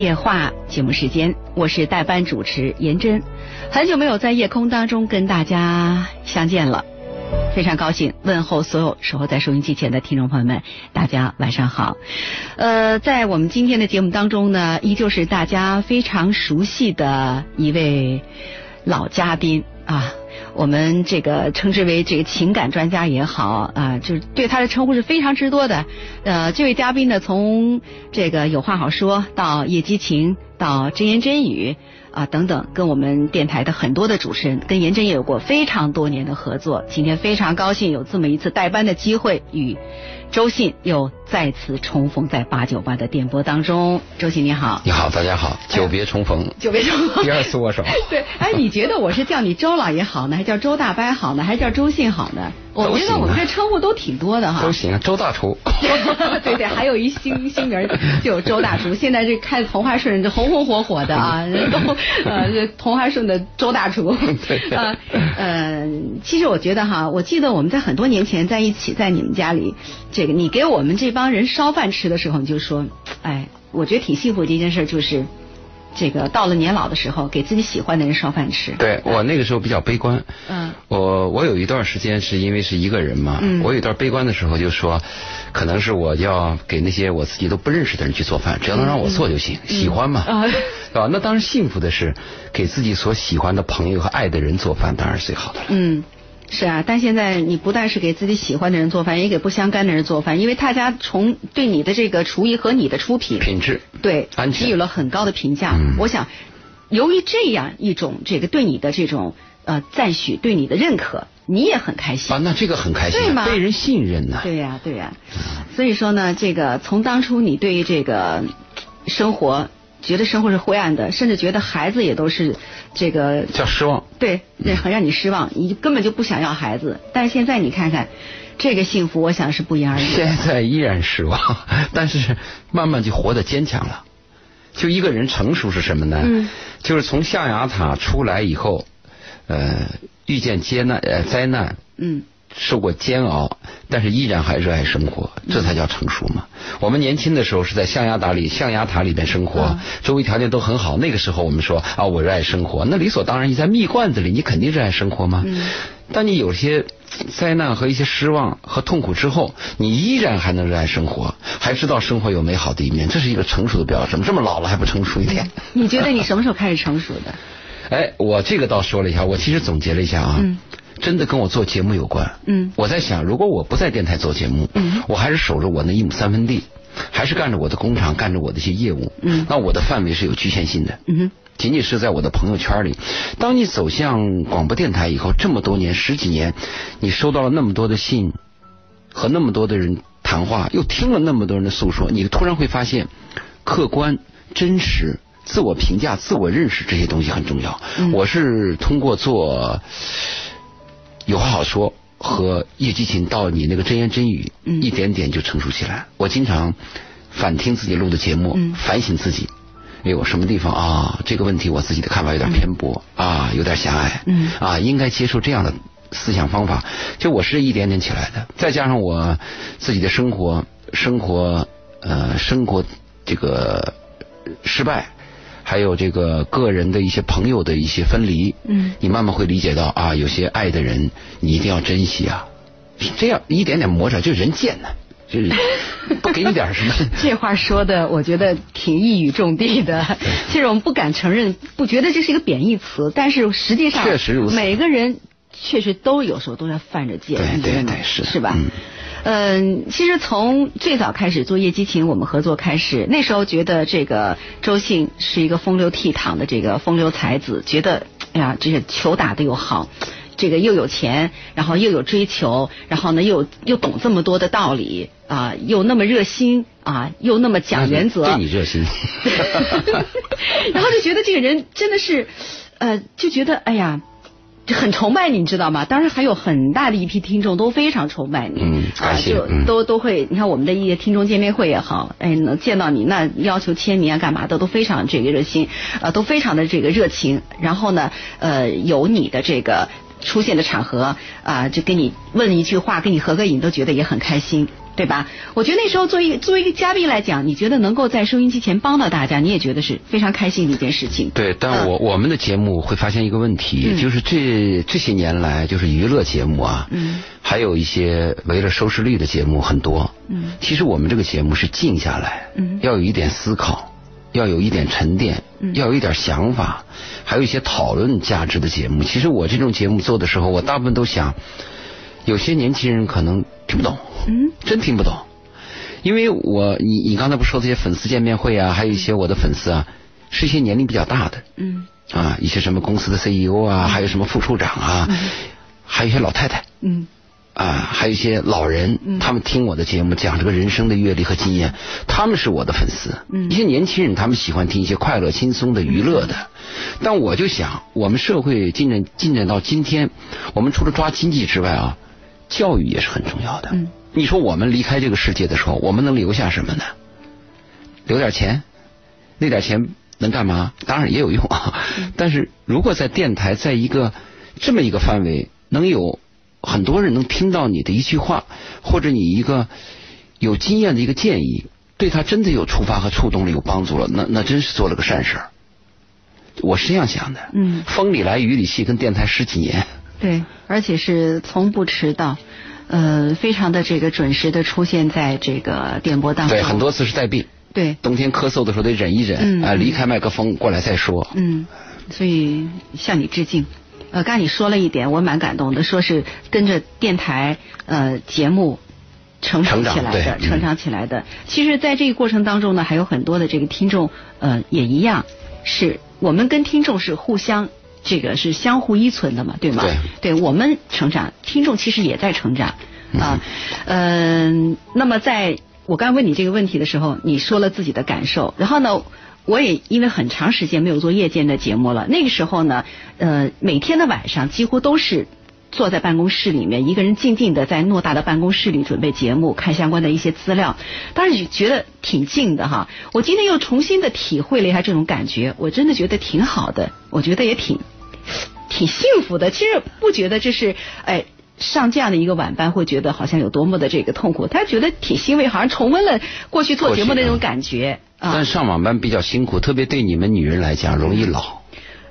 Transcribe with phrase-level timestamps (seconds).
[0.00, 3.22] 夜话节目时间，我是代班主持颜真，
[3.70, 6.86] 很久没有在夜空当中跟大家相见了，
[7.54, 10.62] 非常高兴，问候所有守候在收音机前的听众朋友们，
[10.94, 11.98] 大家晚上好。
[12.56, 18.22] 呃，在我们今天的节目当中呢，依旧是大家非常熟悉的一位
[18.84, 19.64] 老嘉宾
[19.94, 20.14] 啊。
[20.52, 25.84] 我们这个称之为这个情感专家也好啊，就是对他的称呼是非常之多的。
[26.24, 27.80] 呃，这位嘉宾呢，从
[28.10, 31.76] 这个有话好说到叶激情，到真言真语
[32.10, 36.84] 啊等等，跟我们电台的很多的主持人，跟颜真也有过非常多年的合作。
[36.88, 39.76] 今天非常高兴有这么一次代班的机会与。
[40.30, 44.00] 周信又再次重逢在八九八的电波当中。
[44.18, 47.82] 周信你好，你好，大家好，久别重逢，久别重逢，第二次握手。
[48.08, 52.52] 对，哎，你觉得我是叫你周老爷好呢，还是叫周大伯好呢，还是叫周信好呢？
[52.72, 54.62] 我觉得我们这称呼都挺多的哈。
[54.62, 55.58] 都行，周大厨。
[56.44, 57.88] 对对，还有一新新名
[58.22, 58.94] 就周大厨。
[58.94, 64.16] 现在这开同花顺，这红红火火的啊，都呃这同花顺的周大厨。
[64.46, 64.60] 对。
[64.70, 64.96] 呃
[65.36, 65.88] 呃，
[66.22, 69.74] 其实我觉得哈，我记得我们在很多年前在一起，在你们家里。
[70.20, 72.84] 这个，你给我们这帮人烧饭吃的时候，你就说，
[73.22, 75.24] 哎，我觉得挺幸福的一件事，就是
[75.96, 78.72] 这个到了年老的时候，给自己喜欢的人烧饭吃。
[78.72, 85.00] 对我那个时候比较悲观，嗯，我我有一段时间是因为是一个人嘛，嗯，我有一段悲观的时候就说，
[85.52, 90.44] 可能是我要给那些我自己都不认识的人去做饭，只要能让我做就行，喜欢嘛， 啊，
[90.92, 91.08] 吧？
[91.10, 92.14] 那当然幸福的是
[92.52, 95.66] 给自己所喜欢的朋友和爱的人做饭，当然是最好的了。
[95.70, 96.04] 嗯。
[96.52, 105.78] 是啊，但现在你不但是给自己喜欢的人做饭，也给不相干的人做饭，因为大家从对你的这个厨艺和你的出品品质对安给予了很高的评价。
[105.96, 106.26] 我想，
[106.88, 112.40] 由于这样一种这个对你的这种呃赞许，对你的认可，你也很开心啊。
[112.42, 113.46] 那这个很开心，对吗？
[113.46, 114.40] 被人信任呢。
[114.42, 115.12] 对呀，对呀。
[115.76, 118.44] 所以说呢，这个从当初你对于这个
[119.06, 119.70] 生活。
[120.02, 122.56] 觉得生活是灰暗的，甚至觉得孩子也都是
[122.94, 124.04] 这个叫失望。
[124.18, 124.40] 对，
[124.82, 127.00] 很让你失望，你根本就不想要孩子。
[127.12, 128.08] 但是现在你看看，
[128.58, 130.02] 这个幸福，我想是不言而喻。
[130.02, 131.56] 现在依然失望，
[131.92, 132.36] 但是
[132.70, 134.04] 慢慢就活得坚强了。
[134.74, 136.22] 就一个人成熟是什么呢？
[136.24, 136.48] 嗯，
[136.82, 138.86] 就是从象牙塔出来以后，
[139.48, 139.90] 呃，
[140.26, 141.76] 遇见艰难呃灾难。
[141.96, 142.22] 嗯。
[142.56, 146.46] 受过煎熬，但是依然还热爱生活，这才叫成熟嘛。
[146.80, 150.96] 我们年轻的时候是在象牙塔里，象牙塔里边生活，周围条件都很好。
[150.96, 153.50] 那个时候我们说啊，我热爱生活，那理所当然。
[153.50, 155.44] 你在蜜罐子里，你肯定热爱生活吗？
[156.12, 156.86] 当你有些
[157.36, 164.18] 灾难和一些失望和痛苦之后，你依然还能热爱生活，还知道生活有美好的一面，这是一个成熟的标志。
[164.18, 165.48] 这么老了还不成熟一点？
[165.72, 167.32] 你觉得你什么时候开始成熟的？
[167.96, 170.40] 哎，我这个倒说了一下，我其实总结了一下啊。
[171.00, 172.32] 真的跟我做节目有关。
[172.46, 176.62] 嗯，我在想，如果我不在电台做节目，嗯，我还是守着我那一亩三分地，
[177.10, 180.98] 还是干着我的工厂，干着我的一些业务，嗯，那我的范围是有局限性的。
[181.06, 182.96] 嗯，仅仅是在我的朋友圈里。
[183.38, 186.54] 当你走向广播电台以后，这么多年十几年，
[187.00, 188.32] 你收到了那么多的信，
[189.12, 193.08] 和那么多的人谈话，又听了那么多人的诉说，你突然会发现，
[193.64, 194.18] 客观、
[194.54, 197.80] 真实、自我评价、自我认识这些东西很重要。
[198.12, 199.80] 我是通过做。
[201.26, 206.06] 有话好说和叶激情到你那个真言真语，一点点就成熟起来。
[206.16, 206.74] 我经常
[207.30, 209.48] 反听自己录的节目，反省自己，
[210.04, 211.20] 哎呦，什么地方啊？
[211.24, 214.22] 这个问题我自己的看法有点偏颇啊，有点狭隘，
[214.58, 215.72] 啊，应该接受这样的
[216.12, 216.84] 思想方法。
[217.18, 219.38] 就我是一点点起来的，再加上我
[219.78, 221.68] 自己的生活，生活
[222.02, 222.84] 呃，生活
[223.24, 223.94] 这个
[224.64, 225.10] 失败。
[225.70, 232.48] 还有这个个人的一些朋友的一些分离，嗯，你慢慢会理解到啊，有些爱的人你一定要珍惜啊，
[232.98, 234.88] 是这样一点点磨着，就人贱呢，
[235.28, 235.48] 就是
[236.22, 236.92] 不给你点什么。
[237.22, 240.18] 这话说的，我觉得挺一语中的的。
[240.50, 244.56] 其实我们不敢承认，不觉得这是一个贬义词，但是实际上，确实如此。
[244.56, 245.20] 每个人
[245.52, 248.56] 确实都有时候都在犯着贱，对对对，是是吧？
[248.56, 248.64] 嗯，
[249.90, 259.88] 其实从最早开始做夜激情，我们合作开始，那时候觉得这个周信是一个风流倜傥的这个风流才子，觉得哎呀，这个球打的又好，
[260.36, 268.24] 这个又有钱，然后又有追求，然后呢又又懂这么多的道理啊，又那么热心啊，又那么讲原则。
[268.24, 268.84] 对你热心。
[270.72, 272.26] 然后就觉得这个人真的是，
[272.78, 274.00] 呃，就觉得哎呀。
[274.74, 275.84] 很崇拜你，你知道吗？
[275.84, 285.68] 当然还有很大的一批听众都非常崇拜你，嗯，啊，就都都会，你看我们的一些听众见面会也好，哎，能见到你，那要求签名啊，干嘛的都非常这个热心，
[286.00, 287.42] 呃，都非常的这个热情。
[287.60, 289.88] 然后呢，呃，有你的这个
[290.20, 294.68] 出现的场合啊，就跟你问一句话，跟你合个影，都觉得也很开心。
[294.96, 295.28] 对吧？
[295.54, 301.30] 我觉得那时候作为作为一个嘉宾来讲，你觉得能够在收音机前帮到大家，你也觉得是非常开心的一件事情。
[301.30, 313.94] 对，但我我们的节目会发现一个问题，就是这这些年来，就是娱乐节目啊，嗯，还有一些为了收视率的节目很多，嗯，其实我们这个节目是静下来，嗯，要有一点思考，
[314.32, 316.84] 要有一点沉淀，嗯，要有一点想法，
[317.24, 319.02] 还有一些讨论价值的节目。
[319.02, 321.34] 其实我这种节目做的时候，我大部分都想。
[322.26, 323.96] 有些年轻人可能听不懂，
[324.26, 325.14] 嗯，真听不懂，
[326.02, 329.86] 因为我你你刚才不说这些粉丝见面会啊，还有一些我的粉丝啊，
[330.28, 335.08] 是一些年龄比较大的，嗯，啊，一些什么公司的 CEO 啊，还有什么副处长啊，
[335.86, 337.06] 还有一些老太太，嗯，
[337.54, 341.72] 啊，还有一些老人，他们听我的节目讲这个人生的阅历和经验，
[342.08, 346.34] 他们是我的粉丝，嗯，一些年轻人他们喜欢听一些快乐轻松的娱乐的，
[347.04, 350.10] 但我就想，我们社会进展进展到今天，
[350.54, 351.96] 我们除了抓经济之外啊。
[352.50, 353.70] 教育也是很重要的。
[353.72, 356.82] 嗯，你说我们离开这个世界的时候，我们能留下什么呢？
[358.06, 358.62] 留点钱，
[359.38, 359.88] 那点钱
[360.18, 360.72] 能干嘛？
[360.84, 361.78] 当然也有用啊。
[362.16, 364.12] 但是如果在电台，在一个
[364.58, 366.18] 这么一个范围，能有
[366.60, 368.44] 很多人能听到你的一句话，
[368.82, 369.68] 或者你一个
[370.38, 371.66] 有经验的一个建议，
[371.96, 375.50] 对他真的有触发和触动了，有帮助了，那那真是做了个善事儿。
[376.62, 377.40] 我是这样想的。
[377.52, 379.86] 嗯，风里来雨里去，跟电台十几年。
[380.20, 382.36] 对，而且是从不迟到，
[382.88, 386.58] 呃，非常的这个准时的出现在这个电波当中。
[386.58, 387.46] 对，很多次是带病。
[387.72, 387.96] 对。
[388.02, 391.26] 冬天咳嗽的时候得忍一忍，啊，离开麦克风过来再说。
[391.34, 391.66] 嗯，
[392.10, 393.64] 所以向你致敬。
[394.10, 397.56] 呃，刚才你说了一点，我蛮感动的，说是跟着电台
[397.86, 398.78] 呃节目
[399.40, 401.24] 成长起来的，成长起来的。
[401.46, 405.24] 其实，在这个过程当中呢，还有很多的这个听众呃也一样，
[405.64, 407.70] 是我们跟听众是互相。
[408.02, 409.82] 这个是相互依存的嘛，对吗？
[410.20, 412.74] 对，对我们成长，听众其实也在成长
[413.18, 413.40] 啊。
[413.86, 419.02] 嗯，那么在我刚问你这个问题的时候，你说了自己的感受，然后呢，
[419.44, 422.84] 我也因为很长时间没有做夜间的节目了，那个时候呢，
[423.18, 425.26] 呃，每天的晚上几乎都是。
[425.72, 430.76] 坐在办公室里面，一个人静静的在偌大的办公室里准备节目，看相关的一些资料，
[431.14, 432.88] 当时觉得挺静的哈。
[433.12, 437.78] 我今天又重新的体会了一下这种感觉，我真的觉得挺好的，我觉得也挺
[438.68, 439.50] 挺幸福的。
[439.50, 440.74] 其实不觉得这是
[441.04, 441.24] 哎
[441.58, 446.20] 上这样的一个晚班会觉得好像有多么的这个痛苦，他觉得挺欣慰，好像重温了
[446.50, 448.00] 过去做节目的那种感觉。
[448.18, 451.60] 啊但上晚班比较辛苦，特别对你们女人来讲容易老。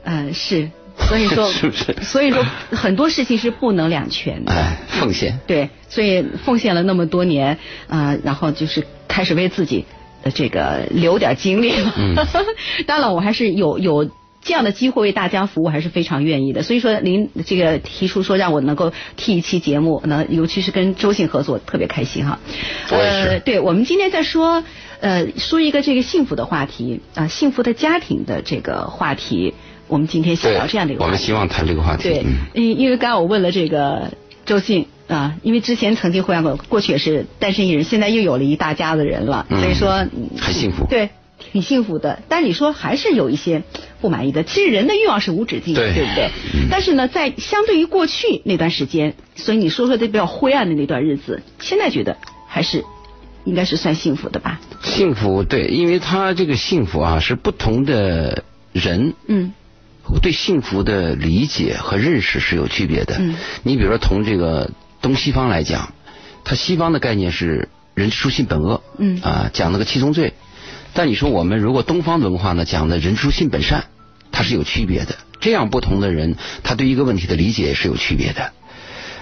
[0.03, 0.71] 嗯，是。
[1.07, 1.95] 所以说， 是不是？
[2.03, 4.51] 所以说，很多事情是不能两全的。
[4.51, 5.39] 哎，奉献。
[5.47, 7.57] 对，所以奉献了那么多年
[7.87, 9.85] 啊，然后就是开始为自己
[10.23, 11.93] 的这个留点精力了。
[11.97, 12.15] 嗯。
[12.85, 14.09] 当然，我还是有有
[14.41, 16.61] 这样的机会为大家服务，还是非常愿意的。
[16.61, 22.39] 所以说，您这个提出说让我能够替一期节目，那尤其是跟周信合作，特别开心哈。
[22.89, 24.63] 呃，对，我们今天在说
[24.99, 29.55] 呃说一个这个幸福的话题啊，幸福的家庭的这个话题。
[29.89, 32.03] 我们今天想聊这样的一个话题，我们希望谈这个话题。
[32.03, 34.13] 对，因因为刚刚我问了这个
[34.45, 40.07] 周信啊，因为之前曾经回想过，过去也是单身一人，现在又有了一大家子人了，所以说
[40.39, 40.85] 很幸福。
[40.87, 41.09] 对，
[41.51, 42.21] 挺幸福的。
[42.29, 43.63] 但你说还是有一些
[43.99, 44.43] 不满意的。
[44.43, 46.29] 其实人的欲望是无止境的，对不对？
[46.69, 52.15] 但是呢，在相对于过去那段时间，所以你说说这比较灰暗的那段日子，现在觉得
[52.47, 52.85] 还是
[53.43, 54.61] 应该是算幸福的吧？
[54.83, 59.51] 幸福，对，因为他这个幸福啊，是不同的人，嗯。
[60.17, 63.17] 对幸福的理解和认识是有区别的。
[63.19, 64.71] 嗯，你比如说，从这个
[65.03, 65.93] 东西方来讲，
[66.43, 68.81] 它西方的概念是人之初性本恶。
[68.97, 70.33] 嗯，啊，讲那个七宗罪。
[70.93, 73.83] 但你说我们如果东方文化呢，讲的人之初性本善，
[74.31, 75.15] 它是有区别的。
[75.39, 78.51] 这样不同的人，他对一个问题的理解是有区别的。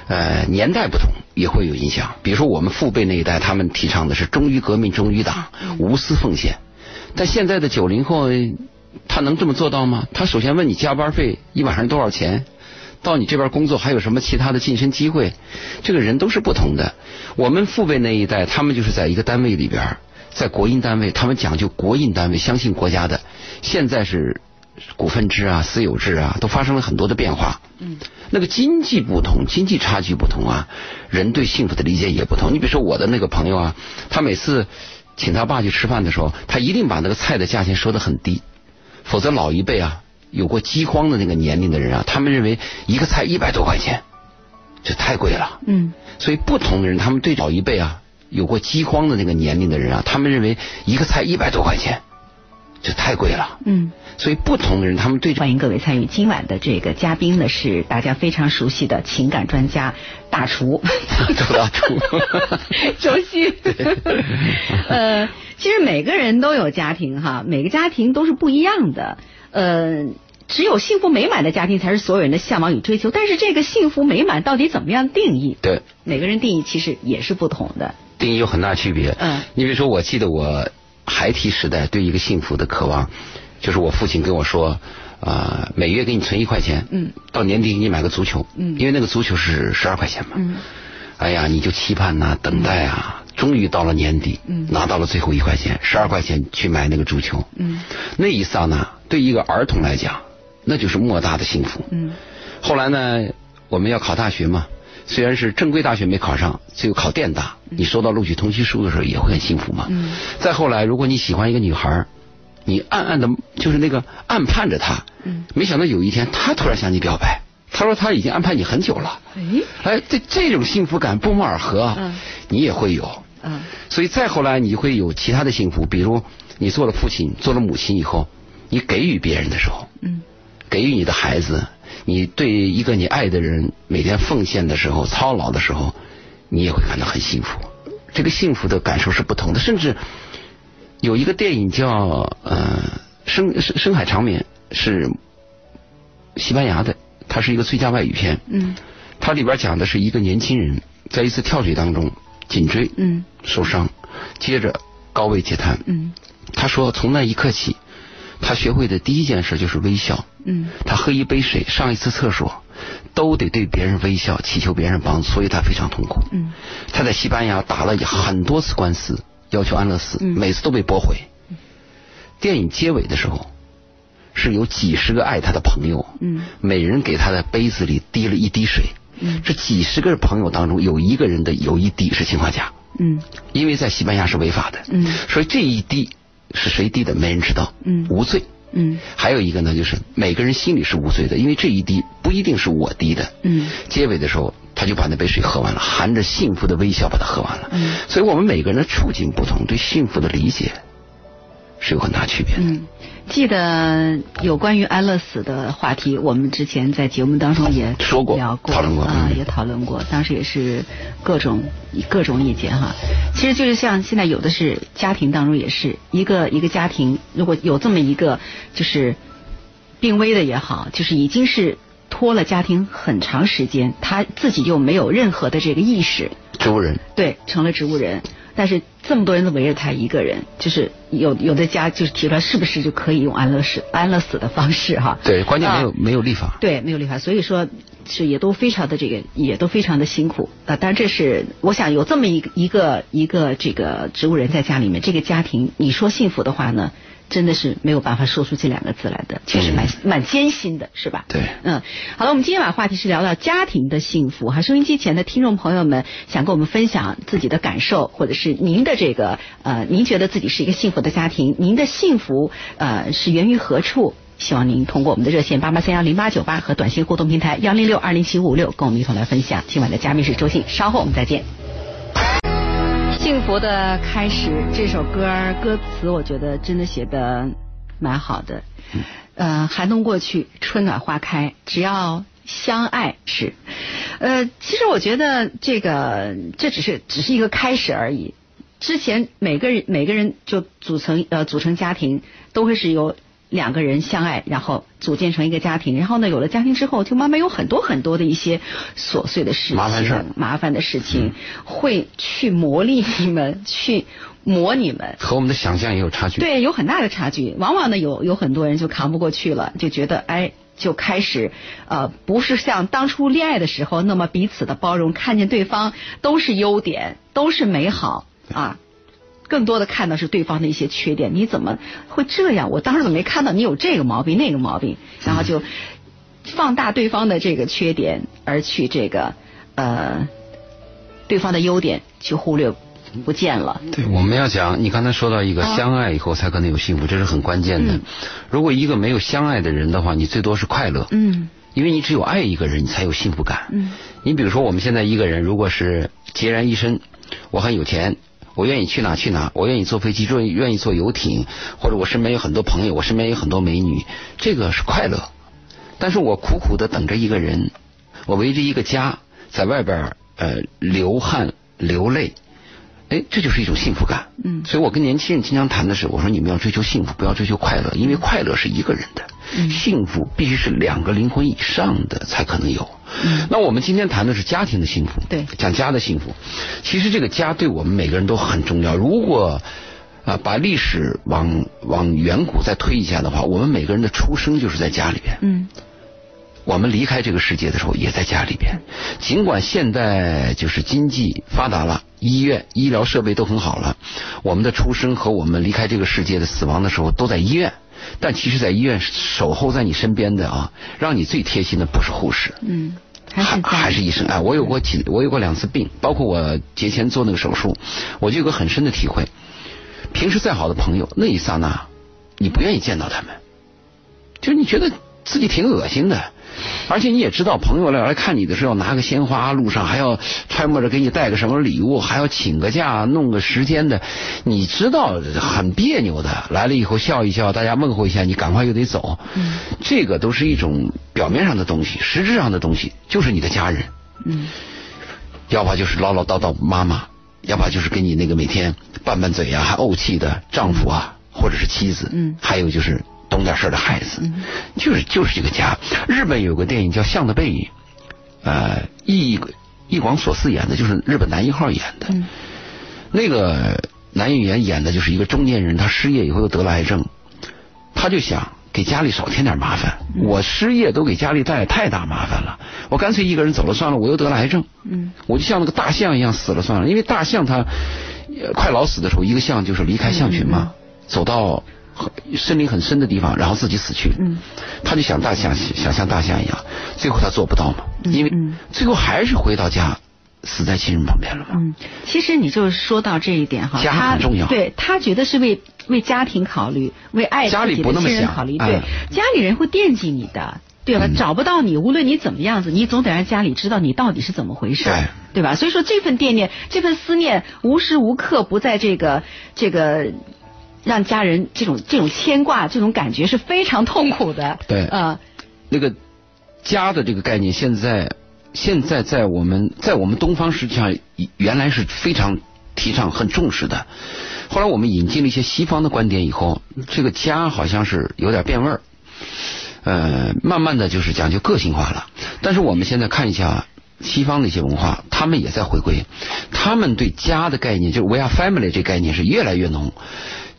[0.07, 2.15] 呃，年代不同也会有影响。
[2.23, 5.47] 比如说我们父辈那一代，他们提倡的是忠于革命、忠于党、
[5.79, 6.59] 无私奉献。
[7.15, 8.29] 但现在的九零后。
[9.07, 10.07] 他能这么做到吗？
[10.13, 12.45] 他首先问你加班费一晚上多少钱，
[13.01, 15.33] 到你这边工作还有什么其他的晋升机会？
[15.83, 16.93] 这个人都是不同的。
[17.35, 19.97] 我们父辈那一代，他们就是在一个单位里边，
[20.31, 23.21] 在国营单位，他们讲究国营单位，相信国家的。
[23.61, 24.41] 现在是
[24.95, 27.61] 股份制啊、私有制啊，都发生了很多的变化。
[27.79, 27.97] 嗯，
[28.29, 30.67] 那个经济不同，经济差距不同啊，
[31.09, 32.53] 人对幸福的理解也不同。
[32.53, 33.75] 你比如说我的那个朋友啊，
[34.09, 34.67] 他每次
[35.15, 38.41] 请他爸去吃饭的时候，他一定把那个菜的价钱说得很低。
[39.07, 44.03] 否则，老一辈啊，有过饥荒的那个年龄的人啊，他们认为一个菜一百多块钱，
[44.83, 45.59] 这太贵了。
[45.65, 45.93] 嗯。
[46.19, 52.01] 所以，不同的人，他们对老一辈啊，有过饥荒的那个年龄的人啊，他们认为一个菜一百多块钱，
[52.81, 53.59] 这太贵了。
[53.65, 53.91] 嗯。
[54.17, 59.93] 所以不同的人，他们对欢迎各位参与今晚的这个嘉宾呢，是大家非常熟悉的情感专家
[60.31, 60.81] 大厨
[61.35, 61.99] 周大厨
[62.97, 63.53] 周迅。
[64.89, 69.19] 呃，其实每个人都有家庭哈，每个家庭都是不一样的。
[69.51, 70.05] 呃，
[70.47, 73.11] 只有幸福美满的家庭才是所有人的向往与追求。
[73.11, 75.57] 但是这个幸福美满到底怎么样定义？
[75.61, 77.93] 对，每个人定义其实也是不同的。
[78.17, 79.15] 定义有很大区别。
[79.19, 79.41] 嗯。
[79.53, 80.71] 你比如说，我记得我
[81.05, 83.11] 孩提时代对一个幸福的渴望。
[83.59, 84.79] 就是我父亲跟我说，
[85.19, 90.55] 啊，每月给你存一块钱，嗯，到年底给你买个足球，嗯，因为那个足球是十二块钱嘛，嗯，
[91.17, 97.81] 哎呀，你就期盼呐，等待啊，终于到了年底，嗯，拿到了最后一块钱，十二块钱去买那个足球，嗯，
[98.17, 100.21] 那一刹那，对一个儿童来讲，
[100.63, 102.11] 那就是莫大的幸福，嗯，
[102.61, 103.25] 后来呢，
[103.69, 104.67] 我们要考大学嘛，
[105.07, 112.05] 虽然是正规大学没考上，就考电大，你收到录取通知书的时候也会很幸福嘛，嗯，再后来，如果你喜欢一个女孩
[112.69, 117.39] 你暗暗的，就是那个暗盼着他，嗯，没想到有一天他突然向你表白，
[117.71, 119.41] 他说他已经安排你很久了，哎，
[119.83, 122.13] 哎，这这种幸福感不谋而合，嗯，
[122.49, 126.21] 你也会有，嗯，所以再后来你会有其他的幸福，比如
[126.57, 128.27] 你做了父亲，做了母亲以后，
[128.67, 130.21] 你给予别人的时候，嗯，
[130.69, 131.65] 给予你的孩子，
[132.03, 135.95] 你对一个你爱的人每天奉献的时候，操劳的时候，
[136.49, 137.57] 你也会感到很幸福，
[138.13, 139.95] 这个幸福的感受是不同的，甚至。
[141.01, 142.81] 有一个电影叫呃
[143.25, 145.11] 深深深海长眠是
[146.35, 146.95] 西班牙的，
[147.27, 148.39] 它是一个最佳外语片。
[148.47, 148.75] 嗯，
[149.19, 152.11] 它里边讲的是一个年轻人在一次跳水当中
[152.47, 153.89] 颈椎嗯受伤，
[154.39, 154.79] 接着
[155.13, 155.79] 高位截瘫。
[155.85, 156.13] 嗯，
[156.53, 157.75] 他说从那一刻起，
[158.41, 160.25] 他学会的第一件事就是微笑。
[160.45, 162.63] 嗯，他喝一杯水，上一次厕所
[163.13, 166.23] 都得对别人微笑，祈求别人帮助，所以他非常痛苦。
[166.31, 166.53] 嗯，
[166.91, 169.21] 他在西班牙打了很多次官司。
[169.49, 171.17] 要求安乐死，每次都被驳回。
[172.39, 173.47] 电影结尾的时候，
[174.33, 176.05] 是有几十个爱他的朋友，
[176.61, 178.85] 每人给他的杯子里滴了一滴水。
[179.43, 182.71] 这几十个朋友当中，有一个人的有一滴是氰化钾，
[183.51, 184.83] 因为在西班牙是违法的，
[185.27, 186.11] 所以这一滴
[186.53, 187.73] 是谁滴的，没人知道，
[188.09, 188.43] 无罪。
[189.15, 193.31] 还有一个呢，就是每个人心里是无罪的，因为这一滴不一定是我滴的。
[193.43, 194.53] 嗯结尾的时候。
[194.79, 197.69] 他就把那杯水喝完了，含着幸福的微笑把它喝完了。
[197.71, 200.71] 嗯，所以我们每个人的处境不同，对幸福的理解
[201.79, 202.61] 是有很大区别的。
[202.63, 202.87] 嗯，
[203.29, 210.03] 记得有关于安乐死的话题，我们之前在节目当中也说过、聊过、讨论过啊，也讨论过。
[210.09, 210.83] 当时也是
[211.23, 211.63] 各种
[212.09, 212.95] 各种意见哈。
[213.35, 218.39] 其实就是像现在有的是家庭当中也是一个一个家庭，如果有这么一个
[218.73, 219.15] 就是
[219.99, 221.77] 病危的也好，就是已经是。
[222.09, 228.23] 拖了家庭很长时间，他自己又没有任何的这个意识，植物人对成了植物人，
[228.55, 235.17] 但是这么多人都围着他一个人，就是有有的家就是提出来是不是就可以用安乐死安乐死的方式哈？
[235.23, 237.67] 对，关键没有没有立法，对，没有立法，所以说
[238.07, 240.75] 是也都非常的这个也都非常的辛苦啊。
[240.75, 246.91] 当然这是我想有这么一个一个一个这个植物人在家里面，这个家庭你说幸福的话呢？
[247.29, 251.25] 真的是没有办法说出这两个字来的，确实蛮蛮艰辛的，是吧？
[251.27, 251.81] 对，嗯，
[252.17, 254.61] 好了，我们今天把话题是聊到家庭的幸福哈。
[254.61, 264.13] 收音机前的听众朋友们，想跟我们分享自己的感受，或者是您的这个呃，您觉得自己是一个幸福的家庭，您的幸福呃是源于何处？
[264.37, 269.63] 希望您通过我们的热线八八三幺零八九八和短信互动平台幺零六二零七五五六，跟我们一同来分享。
[269.67, 271.66] 今晚的嘉宾是周信，稍后我们再见。
[273.27, 277.49] 幸福的开始这首歌歌词，我觉得真的写的
[277.99, 278.63] 蛮好的。
[279.35, 283.51] 呃，寒冬过去，春暖花开，只要相爱是。
[284.19, 288.33] 呃，其实我觉得这个这只是只是一个开始而已。
[288.79, 292.21] 之前每个人每个人就组成呃组成家庭，
[292.53, 293.17] 都会是由。
[293.49, 298.59] 两个人相爱，然后组建成一个家庭，然后呢，有了家庭之后，就慢慢有很多很多的一些
[298.97, 304.05] 琐碎的事情、麻烦事、麻烦的事情，会去磨砺你们，去
[304.43, 305.15] 磨你们。
[305.19, 306.41] 和我们的想象也有差距。
[306.41, 307.55] 对，有很大的差距。
[307.57, 311.51] 往往呢，有有很多人就扛不过去了，就觉得哎，就开始
[311.87, 318.77] 呃，不是像当初恋爱的时候那么彼此的包容，看见对方都是优点，都是美好啊。
[319.47, 321.77] 更多的看到是对方的一些缺点，你怎么
[322.09, 322.69] 会这样？
[322.69, 324.97] 我当时怎么没看到你有这个毛病那个毛病？
[325.23, 325.61] 然后就
[326.43, 329.33] 放大对方的这个缺点，而去这个
[329.75, 330.27] 呃
[331.27, 332.73] 对方的优点去忽略
[333.25, 333.81] 不见了。
[333.91, 337.99] 对，我们要讲，你刚才说到一个相爱以后才可能有幸福，这是很关键的。
[338.49, 341.07] 如果一个没有相爱的人的话，你最多是快乐。
[341.11, 341.49] 嗯。
[341.73, 343.67] 因为你只有爱一个人，你才有幸福感。
[343.71, 343.91] 嗯。
[344.23, 347.01] 你比如说，我们现在一个人，如果是孑然一身，
[347.51, 348.17] 我很有钱。
[348.57, 351.45] 我愿意去哪去哪，我愿意坐飞机，坐愿意坐游艇，
[351.79, 354.03] 或者我身边有很多朋友，我身边有很多美女，
[354.37, 355.29] 这个是快乐。
[355.99, 357.69] 但是我苦苦的等着一个人，
[358.25, 359.19] 我围着一个家，
[359.51, 362.33] 在外边呃流汗流泪，
[363.09, 364.27] 哎，这就是一种幸福感。
[364.43, 369.23] 嗯，所以我跟年轻人经常谈的是，我说你们要追求幸福，不要追求快乐，因为快乐是一个人的，
[369.69, 372.89] 幸福必须是两个灵魂以上的才可能有。
[373.23, 376.35] 嗯，那我们今天谈的是家庭的幸福，对，讲家的幸福。
[376.83, 378.95] 其实这个家对我们每个人都很重要。
[378.95, 379.61] 如果
[380.25, 385.37] 啊把历史往往远古再推一下的话，我们每个人的出生就是在家里边。
[385.41, 385.67] 嗯。
[386.67, 388.81] 我们离开这个世界的时候也在家里边，
[389.19, 393.95] 尽管现在就是经济发达了，医院医疗设备都很好了，
[394.43, 397.71] 我们的出生和我们离开这个世界的死亡的时候都在医院，
[398.19, 402.97] 但其实，在医院守候在你身边的啊，让你最贴心的不是护士，嗯，
[403.33, 404.27] 还还是医生。
[404.27, 404.41] 哎。
[404.41, 407.77] 我有过几，我有过两次病，包括我节前做那个手术，
[408.19, 409.23] 我就有个很深的体会。
[410.11, 411.85] 平时再好的朋友，那一刹那，
[412.37, 413.35] 你不愿意见到他们，
[414.41, 414.91] 就是你觉得
[415.27, 416.31] 自己挺恶心的。
[416.89, 420.19] 而且你也知道，朋友来来看你的时候，拿个鲜花，路上还要
[420.49, 424.01] 揣摩着给你带个什么礼物，还要请个假，弄个时间的，
[424.43, 426.45] 你知道很别扭的。
[426.49, 429.19] 来了以后笑一笑，大家问候一下，你赶快又得走。
[429.35, 433.83] 嗯，这个都是一种表面上的东西，实质上的东西就是你的家人。
[434.25, 434.47] 嗯，
[435.49, 437.03] 要不就是唠唠叨叨妈妈，
[437.43, 442.09] 要不就是跟你那个每天拌拌嘴啊，还怄气的丈夫啊，或者是妻子。
[442.11, 442.99] 嗯，还有就是。
[443.29, 444.21] 懂点事的孩子，
[444.75, 445.77] 就是就是这个家。
[446.07, 447.61] 日本有个电影叫《象的背影》，
[448.43, 449.39] 呃，易
[449.87, 452.07] 易广所司演的，就是日本男一号演的。
[453.11, 457.05] 那个男演员演的就是一个中年人，他失业以后又得了癌症，
[457.93, 459.99] 他就想给家里少添点麻烦。
[460.21, 463.97] 我失业都给家里带来太大麻烦了，我干脆一个人走了算了。
[463.97, 464.63] 我又得了癌症，
[465.25, 466.87] 我就像那个大象一样死了算了。
[466.87, 467.65] 因为大象它
[468.53, 470.71] 快老死的时候，一个象就是离开象群嘛，
[471.07, 471.63] 走到。
[472.35, 474.11] 森林很深的地方，然后自己死去。
[474.19, 474.37] 嗯，
[474.83, 476.57] 他就想大象，想像大象一样，
[476.97, 478.31] 最后他做不到嘛，因为
[478.71, 479.99] 最后还是回到家，
[480.43, 481.55] 死在亲人旁边了嘛。
[481.55, 481.75] 嗯，
[482.05, 484.47] 其实你就说到这一点哈，家很重要。
[484.47, 488.57] 对他觉得是为为家庭考虑，为爱家里不那么想考虑。
[488.57, 491.07] 对，家里人会惦记你的，对吧？
[491.15, 494.89] 找不到你，无论你怎么样子，你总得让家里知道你到底是怎么回事，
[495.33, 495.55] 对吧？
[495.55, 499.23] 所以说这份惦念，这份思念，无时无刻不在这个
[499.55, 500.11] 这个。
[500.87, 504.57] 让家人这种这种牵挂，这种感觉是非常痛苦的。
[504.67, 505.19] 对，啊，
[505.69, 505.93] 那个
[506.63, 508.15] 家的这个概念，现在
[508.53, 510.95] 现在在我们在我们东方实际上
[511.35, 512.39] 原来是非常
[512.75, 513.85] 提倡、很重视的。
[514.49, 518.81] 后来我们引进了一些西方的观点以后，这个家好像是有点变味儿。
[519.83, 522.07] 呃，慢慢的就是讲究个性化了。
[522.41, 523.65] 但是我们现在看一下
[523.99, 526.05] 西方的一些文化，他们也在回归，
[526.51, 529.91] 他们对家的概念，就是 we are family 这概念是越来越浓。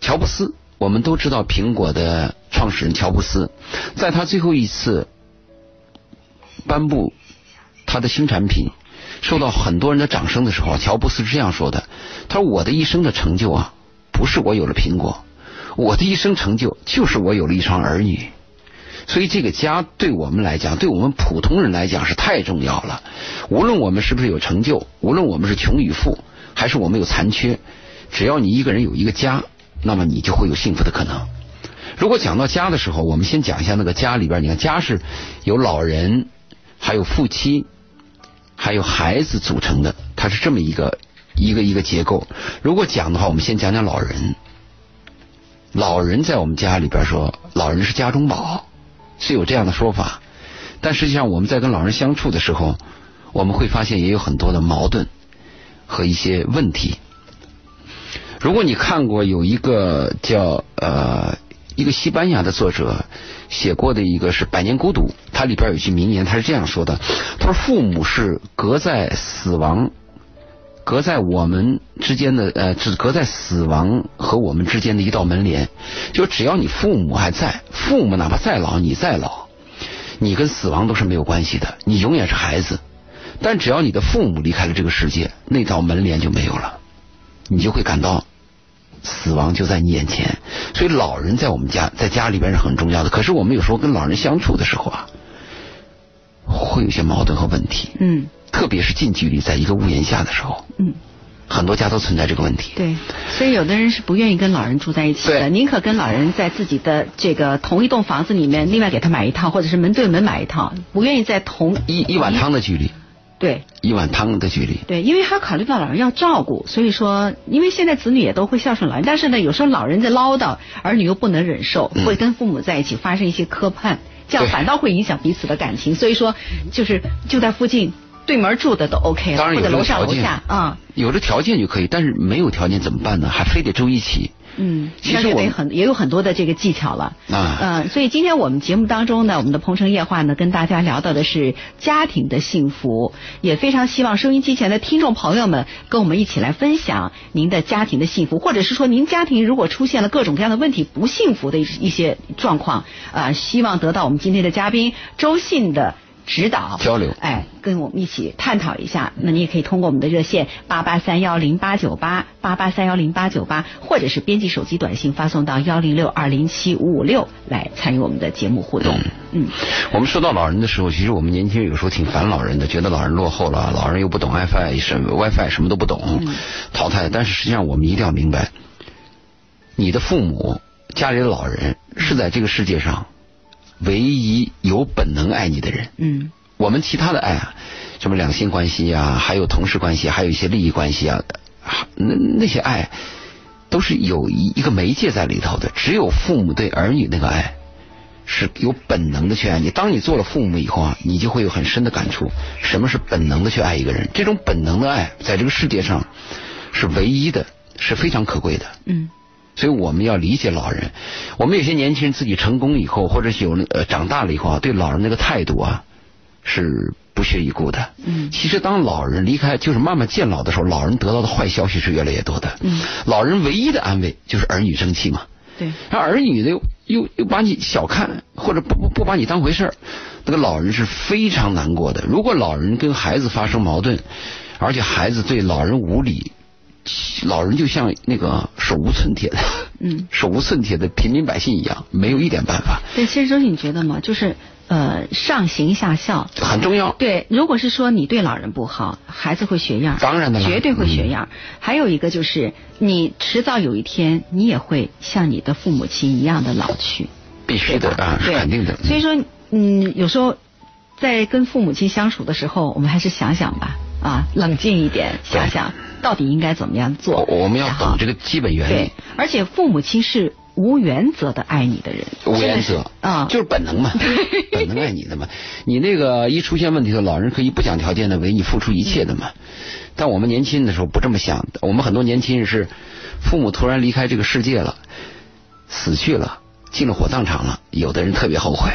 [0.01, 3.51] 乔布斯，我们都知道苹果的创始人乔布斯，
[3.97, 5.09] 在他最后一次
[6.67, 7.13] 颁布
[7.85, 8.71] 他的新产品，
[9.21, 11.89] 受到很多人的掌声的时候，乔布斯是这样说的
[12.29, 13.75] ：“他说我的一生的成就啊，
[14.13, 15.25] 不是我有了苹果，
[15.77, 18.29] 我的一生成就就是我有了一双儿女。
[19.07, 23.03] 所以这个家对我们来讲，对我们普通人来讲是太重要了。
[23.49, 26.19] 无论我们是不是有成就，无论我们是穷与富，
[26.55, 27.59] 还是我们有残缺，
[28.13, 29.43] 只要你一个人有一个家。”
[29.83, 31.27] 那么你就会有幸福的可能。
[31.97, 34.43] 如果讲到家的时候，我们先讲一下那个家里边。
[34.43, 35.01] 你看，家是
[35.45, 36.29] 由老人、
[36.79, 37.67] 还有夫妻、
[38.55, 40.99] 还有孩子组成的，它是这么一个
[41.35, 42.27] 一个一个结构。
[42.63, 44.37] 如果讲的话，我们先讲讲老人。
[45.73, 48.67] 老人在我们家里边说，老人是家中宝，
[49.19, 50.21] 是有这样的说法。
[50.81, 52.79] 但实际上，我们在跟老人相处的时候，
[53.33, 55.09] 我们会发现也有很多的矛盾
[55.87, 56.99] 和一些问题。
[58.41, 61.37] 如果你看过有一个叫呃
[61.75, 63.05] 一个西班牙的作者
[63.49, 67.01] 写过的一个是《百年孤独》，它里边有一句名言，他是这样说的：
[67.39, 69.91] 他说父母是隔在死亡、
[70.85, 75.69] 隔在我们之间的呃，只隔在死亡和我们之间的一道门帘。
[76.13, 79.47] 就只要你父母还在，父母哪怕再老，你再老，
[80.19, 82.79] 你跟死亡都是没有关系的，你永远是孩子。
[83.41, 86.79] 但只要你的父母离开了这个世界，那道门帘就没有了。
[87.51, 88.27] 你就会感到
[89.03, 90.39] 死亡就在你眼前，
[90.75, 93.11] 所以老人在我们家在家里边是很重要的。
[93.11, 95.07] 可是我们有时候跟老人相处的时候啊，
[96.47, 97.91] 会有些矛盾和问题。
[97.99, 100.65] 嗯，特别是近距离在一个屋檐下的时候。
[100.79, 100.95] 嗯，
[101.49, 102.73] 很多家都存在这个问题。
[102.77, 102.97] 对，
[103.31, 112.91] 所以有的人是不愿意跟老人住在一起的，宁可跟老人在自己的这个同一栋房子里面，另外给他买一套，或者是门对门买一套，不愿意在同一一碗汤的距离。
[113.39, 114.81] 对，一碗汤的距离。
[114.87, 123.99] 对，因为还考虑到老人要照顾，所以说，因为现在子女也都会孝顺老人，但是呢，有时候老人在唠叨，儿女又不能忍受，会跟父母在一起发生一些磕绊，
[124.29, 125.95] 这样反倒会影响彼此的感情。
[125.95, 126.35] 所以说，
[126.73, 127.93] 就是就在附近
[128.27, 133.29] 对门住的都 OK 了，或者楼上楼下啊，有这条件就可以，但是没有条件怎么办呢？
[133.29, 134.33] 还非得住一起。
[134.59, 155.95] 嗯，其实得很也有很多的这个技巧了啊，嗯，所以今天我们节目当中呢，我们的鹏城夜话呢，跟大家聊到的是家庭的幸福，也非常希望收音机前的听众朋友们跟我们一起来分享您的家庭的幸福，或者是说您家庭如果出现了各种各样的问题，不幸福的一些状况啊，希望得到我们今天的嘉宾周信的。
[156.29, 159.15] 指导交流，哎，跟我们一起探讨一下。
[159.17, 168.95] 那你也可以通过我们的热线八八三幺零八九八八八三幺零八九八，或者是编辑手机短信发送到幺零六二零七五五六来参与我们的节目互动。
[169.33, 169.49] 嗯，
[169.93, 176.27] 我们说到老人的时候，其实我们年轻人有时候挺烦老人的，觉得老人落后了，老人又不懂 WiFi 什么 WiFi 什么都不懂，
[176.75, 177.09] 淘汰。
[177.09, 178.51] 但是实际上我们一定要明白，
[179.77, 180.61] 你的父母
[180.95, 183.07] 家里的老人是在这个世界上。
[183.81, 187.55] 唯一有本能爱你的人，嗯，我们其他的爱啊，
[188.01, 191.23] 什么两性关系啊，还有同事关系，还有一些利益关系啊，
[191.95, 192.91] 那那些爱
[193.71, 195.71] 都是有一一个媒介在里头的。
[195.75, 197.55] 只有父母对儿女那个爱
[198.27, 199.71] 是有本能的去爱你。
[199.71, 202.31] 当你做了父母以后啊，你就会有很深的感触，
[202.63, 204.09] 什么是本能的去爱一个人？
[204.13, 206.07] 这种本能的爱在这个世界上
[206.73, 207.47] 是唯一的，
[207.79, 208.67] 是非常可贵的。
[208.87, 209.11] 嗯。
[209.59, 210.93] 所以我们要理解老人。
[211.37, 215.83] 我们有些年轻人自己成功以后，或者是有呃长大了以后啊，对老人那个态度啊
[216.45, 217.89] 是不屑一顾的。
[218.07, 218.31] 嗯。
[218.31, 222.57] 其实当老人离开，就是慢慢渐老的时候，老人得到的坏消息是越来越多的。
[222.61, 222.81] 嗯。
[223.07, 225.23] 老人唯一的安慰就是儿女争气嘛。
[225.59, 225.73] 对。
[225.91, 229.75] 而儿女的又又又把你小看，或者不不不把你当回事儿，
[230.25, 232.05] 那个老人是非常难过的。
[232.09, 233.99] 如果老人跟孩子发生矛盾，
[234.61, 236.31] 而且孩子对老人无礼。
[237.27, 239.39] 老人就像那个手无寸铁的，
[239.81, 242.81] 嗯， 手无寸铁的平民百姓一样，没有一点办法。
[242.95, 244.01] 对，其实周你觉得吗？
[244.01, 244.37] 就是
[244.69, 246.93] 呃，上行下效很重要。
[246.99, 251.29] 对，如果是说你对老人不好，孩子会学样，当然的，绝对会学样。
[251.59, 257.09] 还有一个就是，你迟早有一天，你也会像你的父母亲一样的老去，
[257.47, 258.77] 必须的啊，是肯定的。
[258.85, 259.17] 所以说，
[259.51, 260.37] 嗯，有时候
[261.01, 265.73] 在跟父母亲相处的时候，我们还是想想吧，啊，冷静一点，想想。
[266.01, 267.25] 到底应该怎么样做？
[267.25, 268.73] 我们要懂这个基本原理。
[268.73, 272.05] 对，而且父母亲是无原则的爱你的人。
[272.25, 273.91] 无原则啊，就是本能嘛，
[274.53, 275.29] 本能爱你的嘛。
[275.65, 279.31] 你那个一出现问题的老人可以不讲条件的为你付出一切的嘛。
[279.97, 282.69] 但我们年轻的时候不这么想，我们很多年轻人是
[283.21, 284.77] 父母突然离开这个世界了，
[285.69, 286.39] 死去了，
[286.71, 287.59] 进了火葬场了。
[287.73, 288.71] 有的人特别后悔，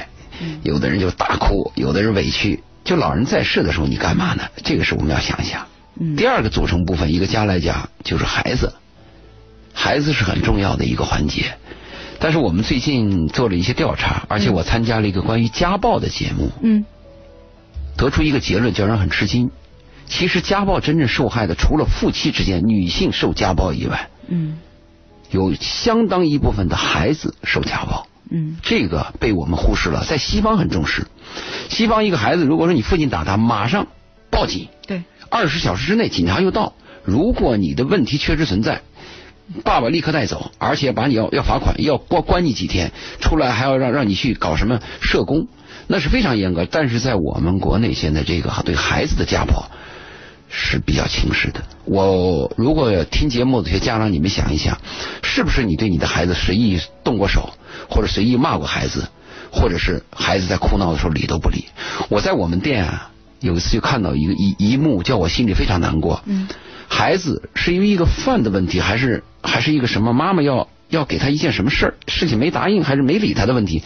[0.64, 2.62] 有的人就大哭，有的人委屈。
[2.84, 4.44] 就老人在世的时候，你干嘛呢？
[4.64, 5.68] 这个是我们要想一想。
[6.18, 8.74] 第二个组成部分，一个家来讲就是孩子，
[9.74, 11.56] 孩子是很重要的一个环节。
[12.20, 16.86] 但是我们最近做了一些调查，而且我参加了一个关于家暴的节目，嗯，
[17.98, 19.52] 得出一个结论，叫人很吃惊。
[20.08, 24.60] 其实家暴真正受害的，除了夫妻之间女性受家暴以外，嗯，
[25.32, 30.04] 有相当一部分的孩子受家暴，嗯，这个被我们忽视了。
[30.06, 31.08] 在西方很重视，
[31.70, 33.88] 西方一个孩子，如果说你父亲打他，马上
[34.30, 35.04] 报警，对。
[35.30, 36.74] 二十小时之内，警察又到。
[37.04, 38.82] 如果你的问题确实存在，
[39.64, 45.48] 爸爸立刻带走，而且把你要要罚款，要关关你几天，出来还要让让你去搞什么社工，
[45.88, 46.66] 那是非常严格。
[46.70, 49.70] 但是在我们国内，现在这个对孩子的家暴
[50.50, 51.64] 是比较轻视的。
[51.84, 54.80] 我如果听节目的这些家长，你们想一想，
[55.24, 57.54] 是不是你对你的孩子随意动过手，
[57.90, 59.08] 或者随意骂过孩子，
[59.52, 61.66] 或者是孩子在哭闹的时候理都不理？
[62.10, 63.10] 我在我们店啊。
[63.40, 66.24] 有一次就看到一个一一幕，叫我心里非常难过。
[66.26, 66.48] 嗯，
[66.88, 70.14] 孩子是因为一个饭的问题，还是还是一个什么？
[70.14, 73.84] 妈妈要要给他一件什么事儿，事情没答应，还是没理他的问题？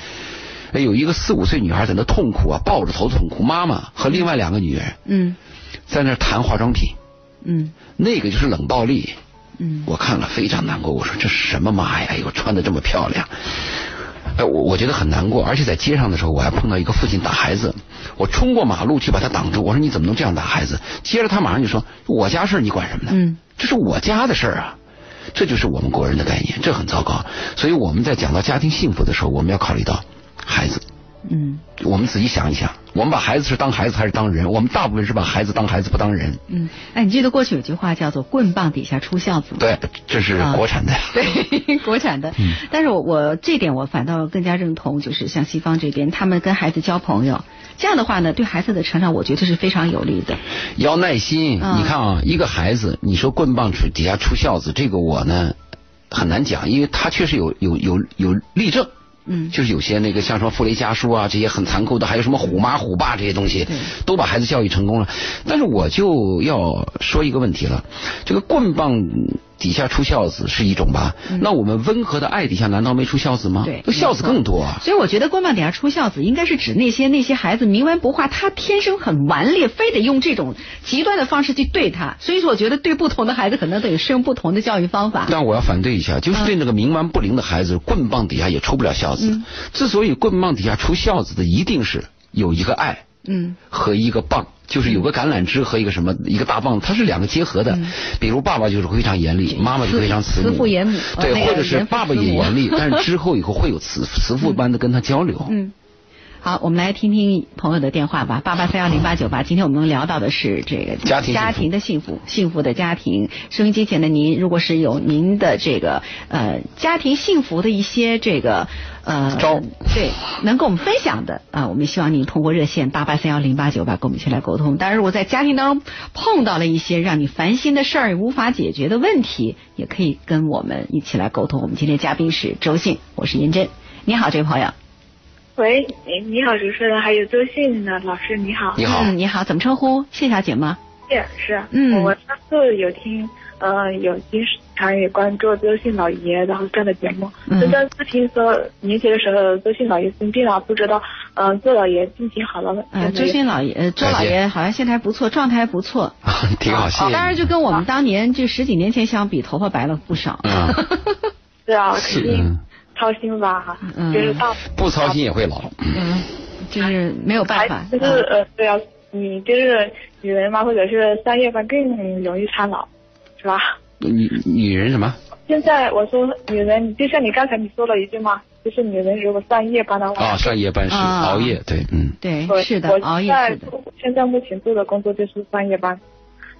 [0.74, 3.42] 哎，有一个四五岁女孩在那痛苦啊，抱着头痛哭。
[3.42, 5.36] 妈妈和另外两个女人，嗯，
[5.88, 6.90] 在那谈化妆品，
[7.44, 9.16] 嗯，那个就是冷暴力。
[9.60, 10.92] 嗯，我看了非常难过。
[10.94, 12.08] 我说这是什么妈呀？
[12.10, 13.28] 哎呦，穿的这么漂亮。
[14.38, 17.74] 哎，我我觉得很难过，而且在街上的时候，我还碰到一个父亲打孩子，
[18.18, 20.80] 我冲过马路去把他挡住，我说你怎么能这样打孩子？
[21.02, 23.12] 接着他马上就说我家事你管什么呢？
[23.14, 24.76] 嗯，这是我家的事啊，
[25.34, 27.26] 这就是我们国人的概念，这很糟糕。
[27.56, 30.04] 所以我们在讲到家庭幸福的时候，我们要考虑到
[30.46, 30.82] 孩子，
[31.30, 34.50] 嗯，我们仔细想一想，我们把孩子是当孩子还是当人？
[34.52, 36.38] 我们大部分是把孩子当孩子不当人。
[36.48, 39.58] 嗯，哎，你记得过去有句话叫做“棍棒底下出孝子”吗？
[39.60, 39.78] 对，
[40.08, 40.94] 这是国产的。
[41.14, 42.34] 对，国产的。
[42.38, 42.54] 嗯。
[42.72, 47.44] 但是我我这点我反倒更加认同，就是像西方这边，他们跟孩子交朋友，
[47.78, 50.38] 这样的话呢，对孩子的成长，我觉得是非常有利的。
[50.78, 55.56] 要耐心，你看啊，一个孩子，你说棍棒出底下出孝子，这个我呢
[56.10, 58.88] 很难讲，因为他确实有有有有例证。
[59.28, 63.68] 嗯，就是有些那个像什么傅雷家书啊，这些很残酷的，还有什么虎妈虎爸这些东西，
[64.06, 65.08] 都把孩子教育成功了。
[65.46, 67.84] 但是我就要说一个问题了，
[68.26, 69.04] 这个棍棒。
[69.58, 71.16] 底下出孝子是一种吧？
[71.42, 73.64] 那我们温和的爱底下难道没出孝子吗？
[73.66, 74.78] 对，孝子更多啊。
[74.82, 82.18] 所以我觉得棍棒底下出孝子，应该是指那些那些孩子冥顽不化，他天生很顽劣，非得用这种极端的方式去对他。
[82.20, 85.28] 所以说，我觉得对不同的孩子可能得适用不同的教育方法。
[85.30, 89.42] 但我要反对一下，就是对那个冥顽不灵的孩子，棍棒底下也出不了孝子。
[89.74, 93.06] 之所以棍棒底下出孝子的，一定是有一个爱。
[93.28, 97.78] 嗯，和一个棒，就是有个橄榄枝和一个什么一个大棒，它是两个结合的。
[98.20, 105.46] 比如爸爸就是非常严厉，妈妈就非常慈慈父严母，对，或者是爸爸也严厉， 但是之后以后会有慈慈父般的跟他交流。
[105.50, 105.72] 嗯。
[106.40, 109.44] 好，我们来听听朋友的电话吧，八八三幺零八九八。
[109.44, 113.30] 今天我们聊到的是这个家庭家庭的幸福，幸福的家庭。
[113.50, 118.68] 收音机前的您，如果是有您的这个呃家庭幸福的一些这个
[119.04, 119.60] 呃招，
[119.94, 120.12] 对，
[120.44, 124.78] 能跟我们分享的啊，我们希望您通过热线八八三幺零八九八跟我们一起来沟通。
[124.78, 131.62] 当然，如果在家庭当中碰到了一些让你烦心的事儿，无法解决的问题，也可以跟我们一起来沟通。
[131.62, 133.68] 我们今天嘉宾是周信，我是严真。
[134.06, 134.72] 你好，这位朋友。
[135.58, 138.76] 喂，你你好，主持人，还有周信呢老师，你好。
[138.78, 140.06] 你好，你好，怎么称呼？
[140.12, 140.78] 谢小姐吗？
[141.10, 141.60] 谢是。
[141.72, 144.40] 嗯，我上次有听，呃，有经
[144.76, 147.32] 常也关注周信老爷然后这样的节目。
[147.50, 147.68] 嗯。
[147.72, 151.02] 但是听说年前的时候，周信老爷生病了，不知道，
[151.34, 152.84] 呃，周老爷病情好了吗？
[152.92, 156.14] 嗯，周信老爷，呃，周老爷好像现在还不错，状态还不错。
[156.60, 157.12] 挺好，谢谢。
[157.12, 160.40] 当然，就跟我们当年就十几年前相比，头发白了不少。
[160.44, 160.86] 嗯。
[161.66, 162.60] 对啊，肯定。
[162.98, 163.78] 操心吧，
[164.14, 166.22] 就是大不操心也会老，嗯，
[166.70, 168.78] 就是没有办法，就是呃，对啊，
[169.12, 172.88] 你就是女人嘛，或者是三月份更容易苍老，
[173.38, 173.60] 是吧？
[174.00, 175.14] 女女人什么？
[175.48, 183.68] 现在我说女人，就像你刚才你说了一句嘛，就是女人如果上夜班的话，啊，上夜班是熬夜，对，嗯，对，是的，熬夜是的。
[184.02, 186.00] 现在目前做的工作就是上夜班，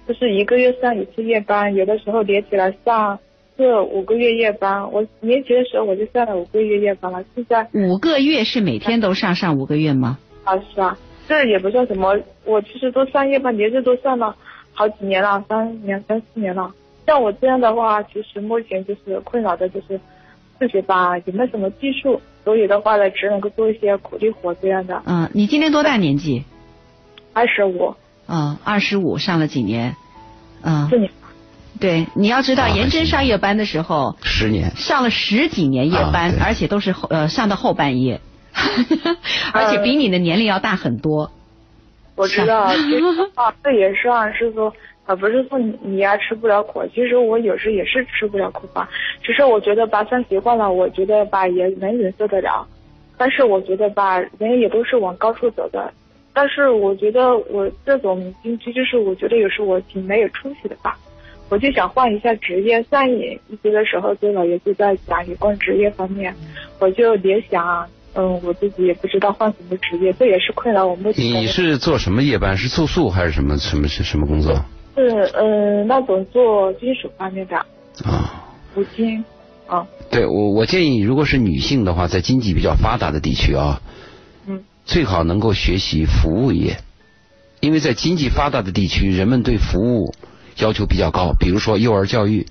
[0.06, 3.18] 就是一个月上一次夜班，有的时候连起来上。
[3.58, 7.24] 是五个月夜班，我年级的时候我就上了五个月夜班了。
[7.34, 10.16] 现在五个月是每天都上上五个月吗？
[10.44, 12.16] 啊，是啊，这也不算什么。
[12.44, 14.36] 我其实都上夜班，连着都上了
[14.72, 16.72] 好几年了，三两三四年了。
[17.04, 19.98] 像我这样的话，其实目前就是困扰的就是
[20.60, 22.20] 自己吧，也没什么技术？
[22.44, 25.02] 所以的话呢，只能够做一些苦力活这样的。
[25.04, 26.44] 嗯，你今年多大年纪？
[27.32, 27.94] 二十五。
[28.28, 29.96] 嗯，二十五，上了几年？
[30.62, 30.88] 嗯。
[30.88, 31.10] 四年。
[31.80, 38.20] 对，你要知道，严真上夜班的时候，十年上了十几年夜班，而且都是后呃上到后半夜，
[39.52, 41.30] 而且比你的年龄要大很多。
[42.16, 42.62] 我知道，
[43.34, 44.74] 啊这也算是说，
[45.06, 48.88] 啊， 不是说你你呀吃不了苦，其实我有时也是吃不了苦吧。
[49.22, 52.66] 只是我觉得吧，上习惯了，我觉得吧也能忍受得了。
[53.16, 55.92] 但是我觉得吧，人也都是往高处走的。
[56.32, 60.96] 但是我觉得我这种经济，就是我觉得有时我挺没有出息的吧。
[61.50, 66.34] 我就想换一下职业，上一直的时候，周老爷就在讲有关职业方面，
[66.78, 71.24] 我就联想，嗯，我自己也不知道换什么职业，这也是困扰我目前。
[71.24, 72.56] 你是做什么夜班？
[72.56, 74.62] 是住宿还是什么什么是什么工作？
[74.94, 77.56] 是嗯，那种做金属方面的
[78.04, 78.44] 啊，
[78.76, 79.24] 五金
[79.66, 79.86] 啊。
[80.10, 83.80] 对我，我建议，如果是女性的话，在经济比较发达的地区啊，
[84.46, 86.76] 嗯，最好能够学习服务业，
[87.60, 90.12] 因为在经济发达的地区，人们对服务。
[90.58, 92.46] 要求比较高，比如说幼儿教育，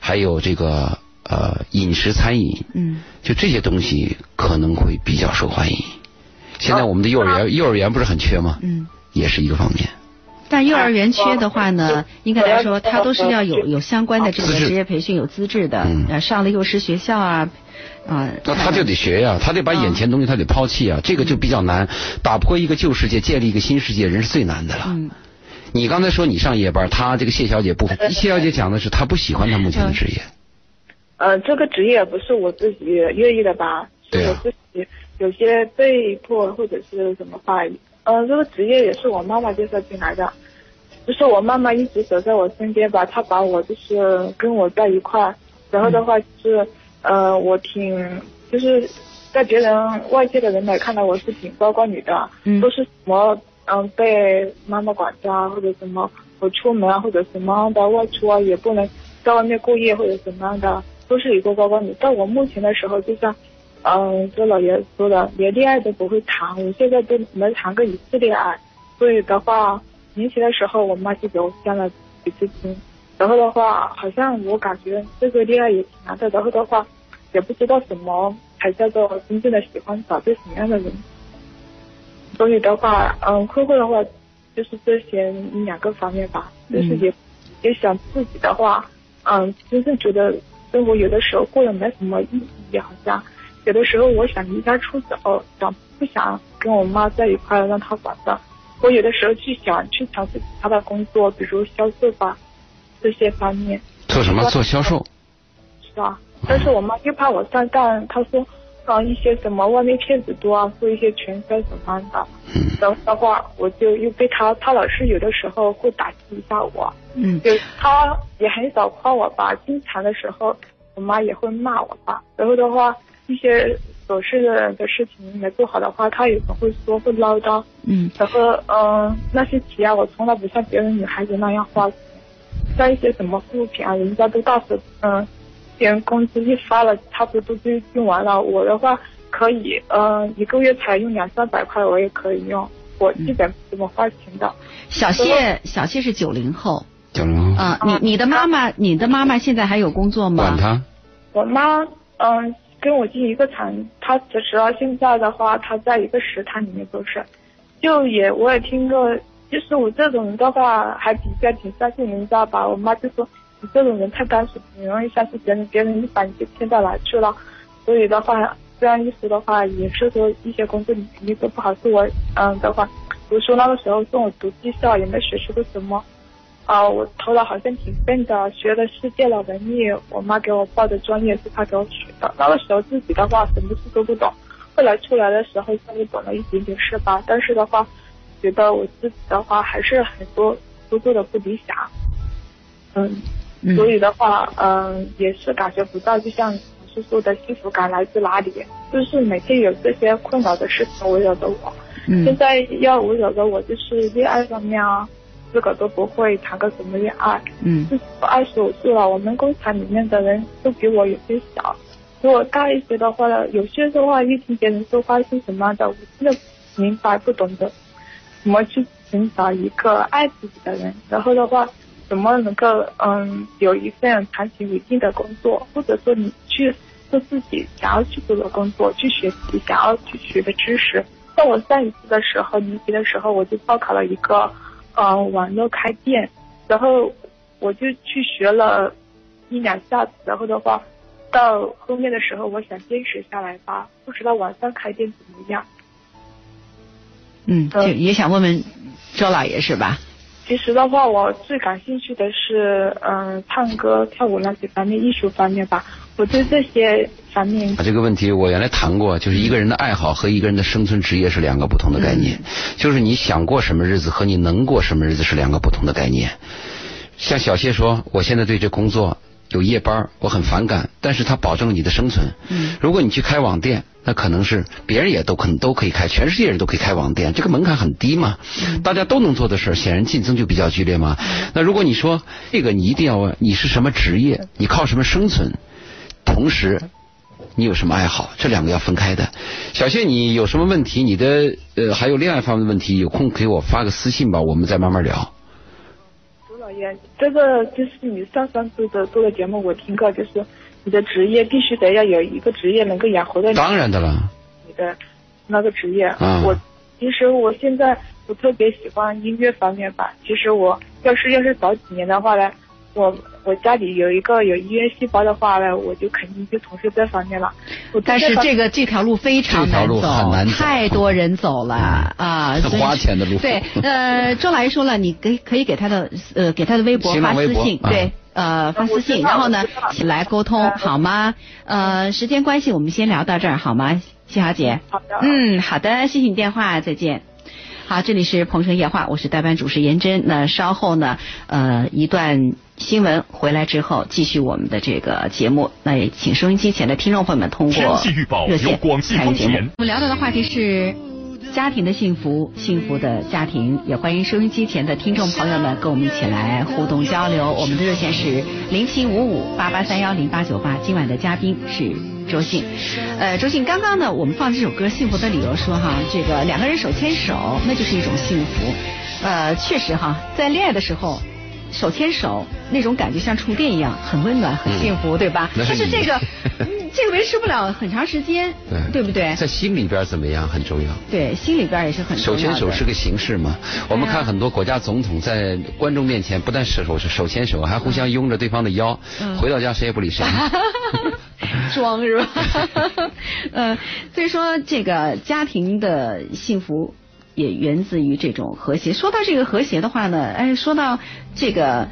[0.00, 5.78] 还有这个呃饮食餐饮，嗯，就这些东西可能会比较受欢迎。
[6.58, 8.58] 现在我们的幼儿园幼儿园不是很缺吗？
[8.62, 9.88] 嗯，也是一个方面。
[10.50, 17.50] 但幼儿园缺的话呢，应该来说，它都是要有有相关的这个职业培训，有资质的，呃，上了幼师学校啊，
[18.08, 18.30] 啊。
[18.44, 21.86] 那他就得学呀，他得把眼前东西他得抛弃啊，这个就比较难。
[22.22, 24.84] 打破一个旧世界，建立一个新世界，人是最难的了。
[24.88, 25.10] 嗯。
[25.72, 30.22] 你刚才说你上夜班，她这个谢小姐不，谢小姐讲的是她不喜欢她目前的职业。
[31.18, 33.88] 呃，这个职业不是我自己愿意的吧？
[34.10, 34.86] 对我自己
[35.18, 37.62] 有些被迫或者是什么话，
[38.04, 40.32] 呃，这个职业也是我妈妈介绍进来的，
[41.06, 45.34] 就是我妈妈一直守在我身边吧，她把我就是跟我在一块，
[45.70, 46.66] 然后的话就是
[47.02, 48.88] 呃，我挺就是
[49.32, 52.30] 在别人外界的人来看到我是挺乖乖女的，
[52.62, 53.38] 都是什么
[53.70, 58.88] 嗯被妈妈管家或者什么我出门啊或者什么的外出啊也不能
[59.24, 61.94] 在外面过夜或者怎么样的，都是一个乖乖女。
[62.00, 63.34] 但我目前的时候就像
[63.82, 68.58] 嗯周老爷说的，连恋爱都不会谈，我现在都没谈过一次恋爱，
[68.98, 69.80] 所以的话
[70.14, 71.88] 年轻的时候我妈就给我相了
[72.24, 72.76] 几次亲。
[73.16, 76.28] 然后的话，好像我感觉这个恋爱也挺难的。
[76.28, 76.86] 然后的话，
[77.32, 80.92] 也不知道什么才叫做真正的喜欢，找对什么样的人。
[82.38, 84.02] 所以的话，嗯，困惑的话，
[84.56, 85.30] 就是这些
[85.66, 86.50] 两个方面吧。
[86.72, 87.12] 就是也
[87.62, 88.88] 也想自己的话，
[89.24, 90.34] 嗯，真正觉得
[90.72, 93.22] 生活有的时候过得没什么意义，好像
[93.66, 98.40] 有的时候我想离家出走，想不想跟我妈在一块让她管着。
[98.80, 102.38] 我有的时候去想去尝试其他的工作，比如销售吧。
[103.00, 104.42] 这些方面做什么？
[104.50, 105.04] 做销售
[105.80, 108.44] 是啊，但是我妈又怕我上当，她说
[108.92, 112.26] 啊一些什么外面骗子多啊，做一些传销什么的。
[112.54, 112.62] 嗯。
[112.80, 116.92] 然后的话，我就又被他，他老是有的时候会打击一下我。
[117.14, 117.40] 嗯。
[117.42, 120.56] 就他也很少夸我吧，经常的时候
[120.94, 122.22] 我妈也会骂我吧。
[122.36, 122.94] 然后的话，
[123.26, 127.62] 一些琐事的的事情没做好的话，他也总会说会唠叨。
[127.86, 128.10] 嗯。
[128.18, 131.98] 然后嗯，那些钱啊，我从来不像别人女孩子那样花钱。
[132.76, 135.26] 像一些什么护肤品啊，人家都大手嗯，
[135.78, 138.40] 别人工资一发了，差不多就用完了。
[138.40, 138.98] 我的话
[139.30, 142.68] 可以，嗯，一个月才用两三百块，我也可以用。
[142.98, 144.52] 我基本不怎么花钱的。
[144.88, 146.84] 小谢，小谢是九零后。
[147.12, 147.62] 九零后。
[147.62, 150.44] 啊，你你的妈妈，你的妈妈现在还有工作吗？
[150.44, 150.82] 管他。
[151.32, 151.86] 我妈
[152.16, 154.72] 嗯，跟我进一个厂，她辞职了。
[154.74, 157.24] 现在的话，她在一个食堂里面做事。
[157.80, 159.16] 就也我也听过。
[159.50, 162.68] 就是我这种人的话，还比较挺相信人家吧。
[162.68, 163.26] 我妈就说
[163.60, 167.34] 你这种人太干脆，挺容易相信别人，别人一把你就骗到哪去了。
[167.84, 171.74] 所以的话，这样一说的话，也是说一些工作你肯定做不好。
[171.76, 172.88] 是我嗯的话，
[173.28, 176.04] 读书那个时候送我读技校，也没学出个什么。
[176.66, 179.90] 啊，我头脑好像挺笨的，学的是电脑文艺。
[180.10, 182.32] 我妈给我报的专业是她给我取的。
[182.38, 184.32] 那个时候自己的话什么事都不懂，
[184.76, 187.22] 后来出来的时候稍微懂了一点点事吧。
[187.26, 187.86] 但是的话。
[188.40, 190.56] 觉得我自己的话还是很多
[190.88, 191.76] 都做的不理想，
[192.94, 193.20] 嗯，
[193.74, 196.58] 所以的话，嗯，也是感觉不到，就像老
[196.94, 198.52] 师说的幸福感来自哪里，
[198.92, 201.72] 就是每天有这些困扰的事情围绕着我。
[202.06, 205.08] 嗯，现在要围绕着我就是恋爱方面啊，
[205.52, 207.40] 自个都不会谈个什么恋爱。
[207.62, 207.86] 嗯，
[208.20, 211.76] 二十五岁了，我们工厂里面的人都比我有些小，
[212.22, 216.38] 如果大一些的话呢，有些的话一听别人说话是什么的，我真的
[216.76, 217.70] 明白不懂得。
[218.42, 220.94] 怎么去寻找一个爱自己的人？
[221.10, 221.68] 然后的话，
[222.08, 222.66] 怎么能够
[222.96, 225.66] 嗯有一份长期稳定的工作？
[225.74, 226.74] 或者说你去
[227.10, 231.04] 做自己想要去做的工作，去学习想要去学的知识。
[231.36, 234.50] 像我上一次的时候，年级的时候，我就报考了一个
[234.94, 236.28] 嗯网络开店，
[236.66, 237.12] 然后
[237.60, 238.92] 我就去学了
[239.50, 240.82] 一两下子，然后的话，
[241.30, 245.64] 到后面的时候，我想坚持下来吧，不知道网上开店怎么样。
[247.46, 248.64] 嗯，就也想问问
[249.14, 249.98] 周老爷是吧？
[250.48, 255.84] 其实的话，我最感兴趣的是嗯，唱歌、跳舞那些方面，艺术方面吧。
[256.16, 257.76] 我对这些方面。
[257.76, 262.40] 这个问题我原来谈过，就是一个人的爱好和一个人的生存职业是两个不同的概念。
[262.78, 266.30] 就是你想过什么日子和你能过什么日子是两个不同的概念。
[267.18, 269.18] 像小谢说，我现在对这工作。
[269.50, 272.28] 有夜班，我很反感，但是它保证了你的生存。
[272.48, 278.38] 嗯，如果你去开网店，那可能是别人也都可能都可以开，全世界人都可以开网店，这个门槛很低嘛。
[278.66, 281.16] 嗯，大家都能做的事，显然竞争就比较剧烈嘛。
[281.54, 285.52] 那如果你说这个，你一定要问你是什么职业，你靠什么生存，
[286.24, 286.80] 同时
[287.54, 289.30] 你有什么爱好，这两个要分开的。
[289.72, 291.02] 小谢，你有什么问题？
[291.02, 295.32] 你的呃还有恋爱方面的问题，有空给我发个私信吧，我们再慢慢聊。
[297.18, 300.44] 这个就是你上上次的做的节目，我听过，就是
[300.84, 303.54] 你的职业必须得要有一个职业能够养活的你。
[303.54, 304.30] 当然的了。
[304.66, 304.96] 你的
[305.46, 306.06] 那个职业，
[306.44, 306.54] 我
[306.98, 310.12] 其实我现在我特别喜欢音乐方面吧。
[310.26, 312.50] 其实我要是要是早几年的话呢。
[312.98, 317.50] 我我家里有一个有医院细胞的话呢，我就肯定就从事这方面了。
[318.04, 320.02] 但是这个这条路非常难走，
[320.58, 321.74] 太多人走了
[322.16, 323.38] 啊，很花钱的路。
[323.38, 329.64] 对， 呃，周老爷说了，你给可以给他的呃给他的微博发私信，对，呃发私信，然后呢
[330.04, 331.34] 来沟通好吗？
[331.64, 334.02] 呃，时间关系，我们先聊到这儿好吗？
[334.26, 334.80] 谢小姐。
[334.90, 335.18] 好的。
[335.22, 337.22] 嗯，好的，谢谢你电话，再见。
[337.88, 340.26] 好，这里是鹏城夜话，我是代班主持颜真。
[340.26, 345.70] 那稍后呢，呃，一段新闻回来之后，继续我们的这个节目。
[345.84, 347.82] 那也请收音机前的听众朋友们通过
[348.46, 349.70] 热线参与节目。
[349.78, 350.94] 我们聊到的话题是
[351.58, 353.80] 家庭的幸福，幸福的家庭。
[353.84, 357.52] 也欢迎收音机前的听众朋友们跟我们一起来互动交流。
[357.52, 360.76] 我们的热线是零七五五八八三幺零八九八。
[360.84, 361.96] 今晚的嘉宾是
[362.30, 362.62] 周信。
[363.18, 368.72] 呃，周信，刚刚呢，我们放这首歌《幸福的理由》，说哈，这个两个人手牵手，那就是一种幸福。
[369.24, 371.20] 呃，确实哈，在恋爱的时候。
[371.70, 375.50] 手牵手那种感觉像触电一样，很温暖，很幸福，对吧？
[375.56, 376.20] 但是这个，
[376.92, 379.34] 这个维持不了很长时间，对对不对？
[379.36, 380.90] 在心里边怎么样很重要。
[381.10, 382.40] 对，心里边也是很重要。
[382.40, 383.56] 手牵手是个形式嘛？
[383.88, 388.98] 我们看很多国家总统在观众面前不但手手手牵手，还互相拥着对方的腰，
[389.40, 390.24] 回到家谁也不理谁。
[391.74, 392.26] 装是吧？
[393.52, 393.78] 呃，
[394.14, 396.94] 所以说这个家庭的幸福。
[397.38, 398.92] 也源自于这种和谐。
[398.92, 400.98] 说到这个和谐的话呢，哎，说到
[401.36, 401.88] 这个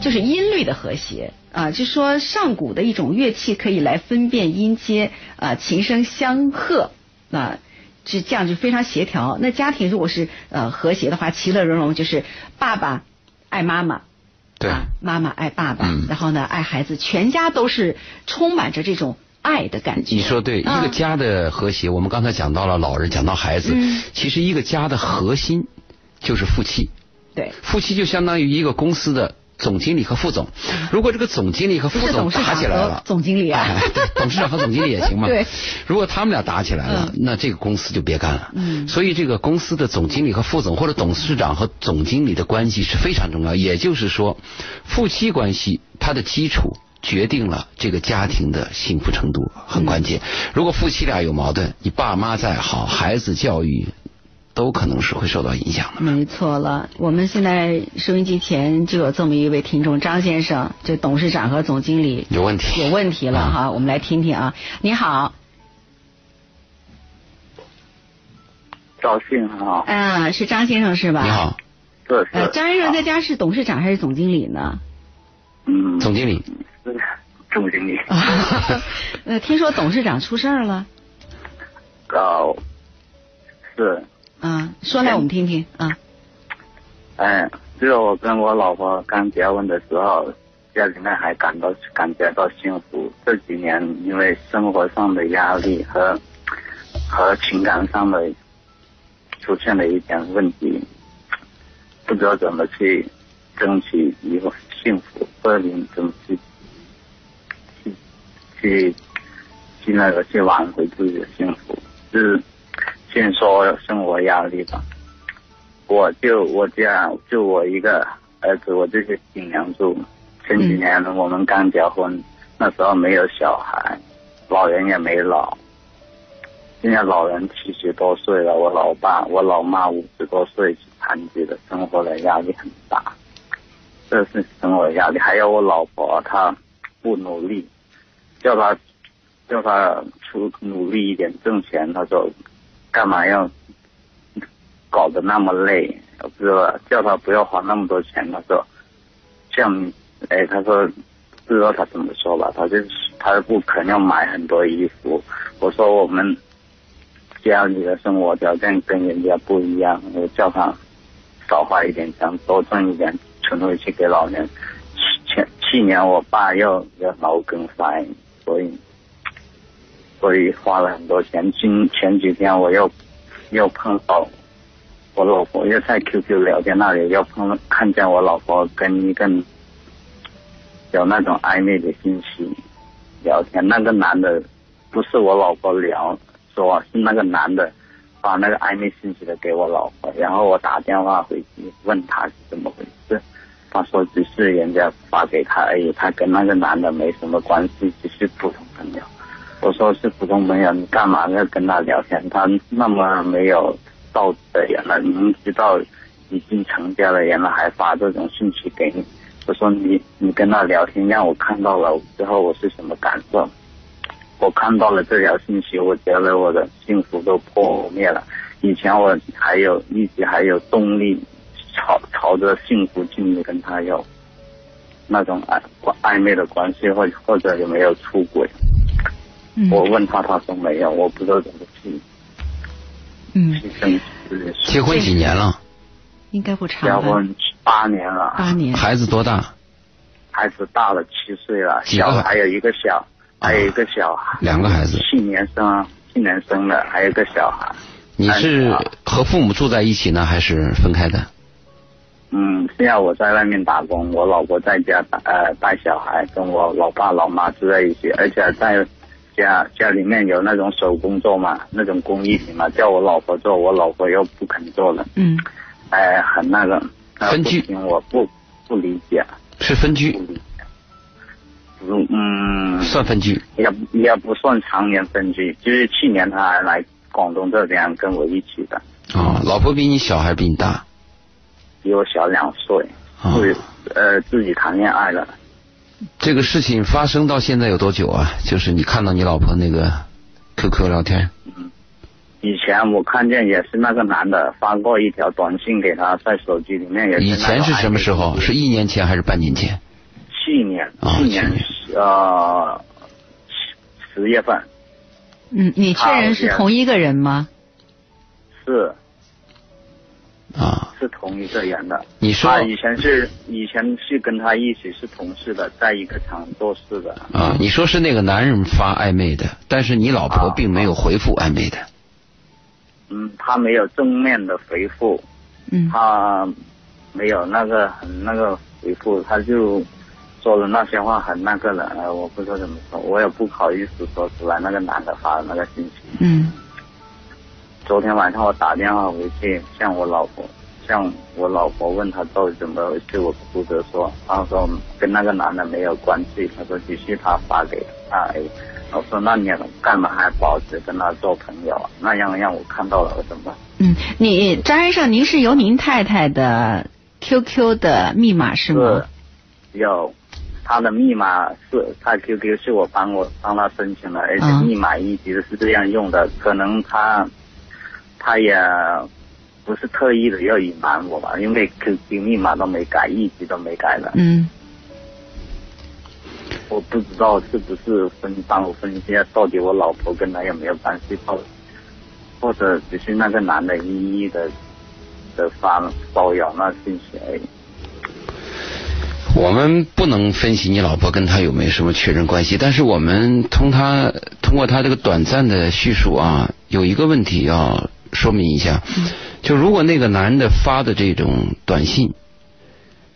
[0.00, 6.92] 就是音律的和谐啊，就说上古的一种乐器可以来分辨音阶啊，琴声相和
[7.32, 7.58] 啊，
[8.04, 9.38] 这这样就非常协调。
[9.40, 12.22] 那家庭如果是呃和谐的话，其乐融融，就是
[12.58, 13.02] 爸爸
[13.48, 14.02] 爱妈妈，
[14.60, 14.70] 对，
[15.00, 19.16] 妈妈爱爸爸，然后呢爱孩子，全家都是充满着这种。
[19.46, 23.76] 爱的感觉，你说对，一个家的和谐，我们刚才讲到了老人，讲到孩子，
[24.12, 25.68] 其实一个家的核心
[26.18, 26.90] 就是夫妻。
[27.32, 30.48] 对，夫妻就相当于一个公司的总经理和副总。
[30.90, 33.78] 如果这个总经理和副总打起来了，总经理啊，
[34.16, 35.28] 董事长和总经理也行嘛。
[35.30, 35.46] 对，
[35.86, 38.50] 如果他们俩打起来了，那这个公司就别干了。
[38.54, 43.54] 嗯，所以这个公司的总经理和副总，或者董事长和总经理的关系是非常重要。
[43.54, 44.36] 也就是说，
[44.84, 46.76] 夫妻关系它的基础。
[47.06, 50.20] 决定了这个家庭的幸福程度很关键。
[50.54, 53.86] 如果夫妻俩有矛盾，你爸妈再好，孩子教育
[54.54, 56.00] 都可能是会受到影响的。
[56.00, 63.70] 没错了，我们现在收音机前就有这么一位听众张先生，这董事长和总经理有问题，有问题了哈。
[63.70, 65.32] 我们来听听啊，你好，
[69.00, 71.22] 赵信好，啊，是张先生是吧？
[71.22, 71.56] 你好，
[72.08, 72.48] 对、呃。
[72.48, 74.80] 张先生在家是董事长还是总经理呢？
[75.66, 76.42] 嗯，总经理。
[77.50, 77.98] 总经理，
[79.24, 80.86] 呃，听说董事长出事儿了。
[82.10, 82.56] 哦，
[83.76, 84.02] 是。
[84.40, 85.96] 啊，说来我们听听啊。
[87.16, 87.48] 哎，
[87.80, 90.30] 就是我跟我老婆刚结婚的时候，
[90.74, 93.10] 家里面还感到感觉到幸福。
[93.24, 96.20] 这几年因为生活上的压力和
[97.08, 98.30] 和情感上的
[99.40, 100.78] 出现了一点问题，
[102.04, 103.08] 不知道怎么去
[103.56, 105.64] 争取一个幸福，或者
[105.94, 106.38] 怎么去。
[108.60, 108.94] 去
[109.82, 111.76] 去那个去挽回自己的幸福，
[112.12, 112.40] 是
[113.12, 114.82] 先说生活压力吧。
[115.86, 118.06] 我就我家就我一个
[118.40, 119.96] 儿子，我就是顶梁柱。
[120.46, 122.22] 前几年我们刚结婚，
[122.58, 123.98] 那时候没有小孩，
[124.48, 125.56] 老人也没老。
[126.82, 133.02] 现在老人七十多岁了，我老爸我老妈五十多岁，残疾的，生活的压力很大。
[134.08, 136.54] 这是生活压力，还有我老婆她
[137.02, 137.66] 不努力。
[138.46, 138.78] 叫他
[139.48, 142.30] 叫他出努力一点挣钱，他说
[142.92, 143.50] 干嘛要
[144.88, 146.00] 搞得那么累？
[146.22, 148.64] 我不知道叫他不要花那么多钱，他说
[149.50, 149.92] 像
[150.28, 150.88] 哎，他说
[151.44, 152.76] 不知道他怎么说吧，他就
[153.18, 155.20] 他不肯要买很多衣服。
[155.58, 156.36] 我说我们
[157.42, 160.72] 家里的生活条件跟人家不一样，我叫他
[161.48, 164.48] 少花一点钱，多挣一点存回去给老人。
[165.26, 168.06] 前去年我爸要要脑梗塞。
[168.46, 168.78] 所以，
[170.20, 171.52] 所以花了很多钱。
[171.52, 172.88] 今前几天我又
[173.50, 174.26] 又碰到
[175.16, 179.28] 我老婆，又在 QQ 聊天那里又碰看见我老婆跟一个
[180.92, 182.48] 有那种暧昧的信息
[183.24, 183.66] 聊天。
[183.66, 184.40] 那个男的
[184.92, 186.16] 不是我老婆聊，
[186.54, 187.70] 说是那个男的
[188.20, 193.20] 把那个暧昧信息的给我老婆，然后我打电话回去问他是怎么回事。
[193.76, 199.00] 他说只是人家发给他而已，他跟那个男的没什么关系，只是普通朋友。
[199.60, 202.22] 我说是普通朋友，你干嘛要跟他聊天？
[202.30, 203.76] 他那么没有
[204.12, 205.78] 道德的人了，明知道
[206.30, 209.04] 已经成家了，人了还发这种信息给你。
[209.46, 213.48] 我说你你跟他聊天，让我看到了之后我是什么感受？
[214.38, 218.22] 我看到了这条信息，我觉得我的幸福都破灭了。
[218.62, 221.22] 以前我还有一直还有动力。
[221.76, 224.04] 朝朝着幸福进入，跟他有
[225.06, 225.60] 那种暧
[226.02, 228.48] 暧昧的关系，或或者有没有出轨？
[229.70, 232.00] 我问他，他说没有，我不知道怎么去。
[233.34, 233.60] 嗯，
[234.64, 235.60] 结婚几年了？
[236.32, 236.82] 应该不长。
[236.82, 238.34] 结婚八年了。
[238.36, 238.74] 八年。
[238.74, 239.52] 孩子多大？
[240.30, 243.06] 孩子大了七岁了，小还有一个小，
[243.40, 244.38] 还有一个小孩。
[244.40, 244.98] 两个孩子。
[244.98, 247.74] 去年生，去年生的，还有一个小孩。
[248.16, 251.26] 你是和父母住在一起呢，还是分开的？
[252.38, 258.84] 嗯，现在我在外面打工，我老婆在家呃带小孩，跟我老爸老妈住在一起，而且在
[259.34, 265.06] 家家里面有那种手工做嘛，那种工艺品嘛，叫我老婆做，我老婆又不肯做了。
[265.14, 265.38] 嗯。
[265.90, 266.82] 哎，很那个。
[267.18, 267.64] 分居。
[267.72, 268.28] 我不
[268.68, 269.24] 不理解。
[269.60, 270.12] 是分居。
[270.12, 270.64] 不理解。
[271.88, 272.82] 嗯嗯。
[272.82, 273.40] 算分居。
[273.56, 276.84] 也也不算常年分居，就是去年他还来。
[277.12, 278.76] 广东这边跟我一起的
[279.18, 280.84] 啊，老婆比你小还是比你大？
[281.86, 282.84] 比我小两岁，
[283.22, 283.56] 自
[283.94, 285.28] 呃自己谈恋爱了。
[286.18, 288.32] 这个事情发生到现在有多久啊？
[288.44, 289.92] 就是你看到你老婆那个
[290.56, 291.30] QQ 聊天。
[291.44, 291.70] 嗯，
[292.40, 297.24] 以前我看见也是那个男的发过一条短信给他，在手机里面也是。
[297.24, 298.36] 以前是什么时候？
[298.40, 299.78] 是一年前还是半年前？
[300.28, 301.48] 去年，去年
[301.94, 302.84] 呃
[304.12, 304.60] 十月份。
[305.52, 307.46] 嗯，你确认是同一个人吗？
[308.64, 308.92] 是，
[310.58, 312.04] 啊，是同一个人的。
[312.18, 317.12] 你说他以前是以前是跟他一起是同事的，在一个厂做事的。
[317.32, 321.78] 啊，你说是那个男人发暧昧的，但是你老婆并没有回复暧昧的。
[323.10, 325.22] 嗯，他没有正面的回复。
[325.70, 325.88] 嗯。
[325.92, 326.48] 他
[327.12, 329.82] 没有那个很那个回复，他就。
[330.42, 334.60] 说了那些话很那个了，我不知道怎么说，我也不好意思说出来。
[334.60, 335.90] 那个男的发的那个信息。
[336.20, 336.52] 嗯。
[337.86, 340.44] 昨天晚上我打电话回去，向我老婆，
[340.88, 344.68] 向我老婆问她到底怎么回事，我哭着说，她说
[344.98, 347.80] 跟那个男的没有关系，她说只是他发给
[348.10, 348.28] 他。
[348.92, 349.48] 我说那你
[349.80, 351.74] 干嘛还保持跟他做朋友？
[351.76, 353.54] 啊那样让我看到了怎么？
[353.78, 356.86] 嗯，你张先生，您是由您太太的
[357.20, 359.04] QQ 的密码是吗？
[359.72, 360.12] 是有。
[360.68, 366.28] 他的密码是他 QQ 是我帮我帮他申请的，而且密码一直是这样用的。
[366.40, 367.24] 可能他
[368.26, 368.56] 他也
[369.64, 374.10] 不是特意的要隐瞒我吧，因为 QQ 密码都没改，一直都没改了。
[374.16, 374.48] 嗯。
[376.68, 381.40] 我不知道是不是分帮我分析下，到底我老婆跟他有没有关系，或
[382.40, 384.50] 或者只是那个男的一一的
[385.36, 385.80] 的发
[386.12, 387.42] 骚扰那信息而已。
[389.36, 394.12] 我们不能分析你老婆跟他有没有什么确认关系，但是我们通他
[394.42, 398.82] 通过他这个短暂的叙述啊，有一个问题要说明一下，
[399.42, 402.14] 就如果那个男的发的这种短信，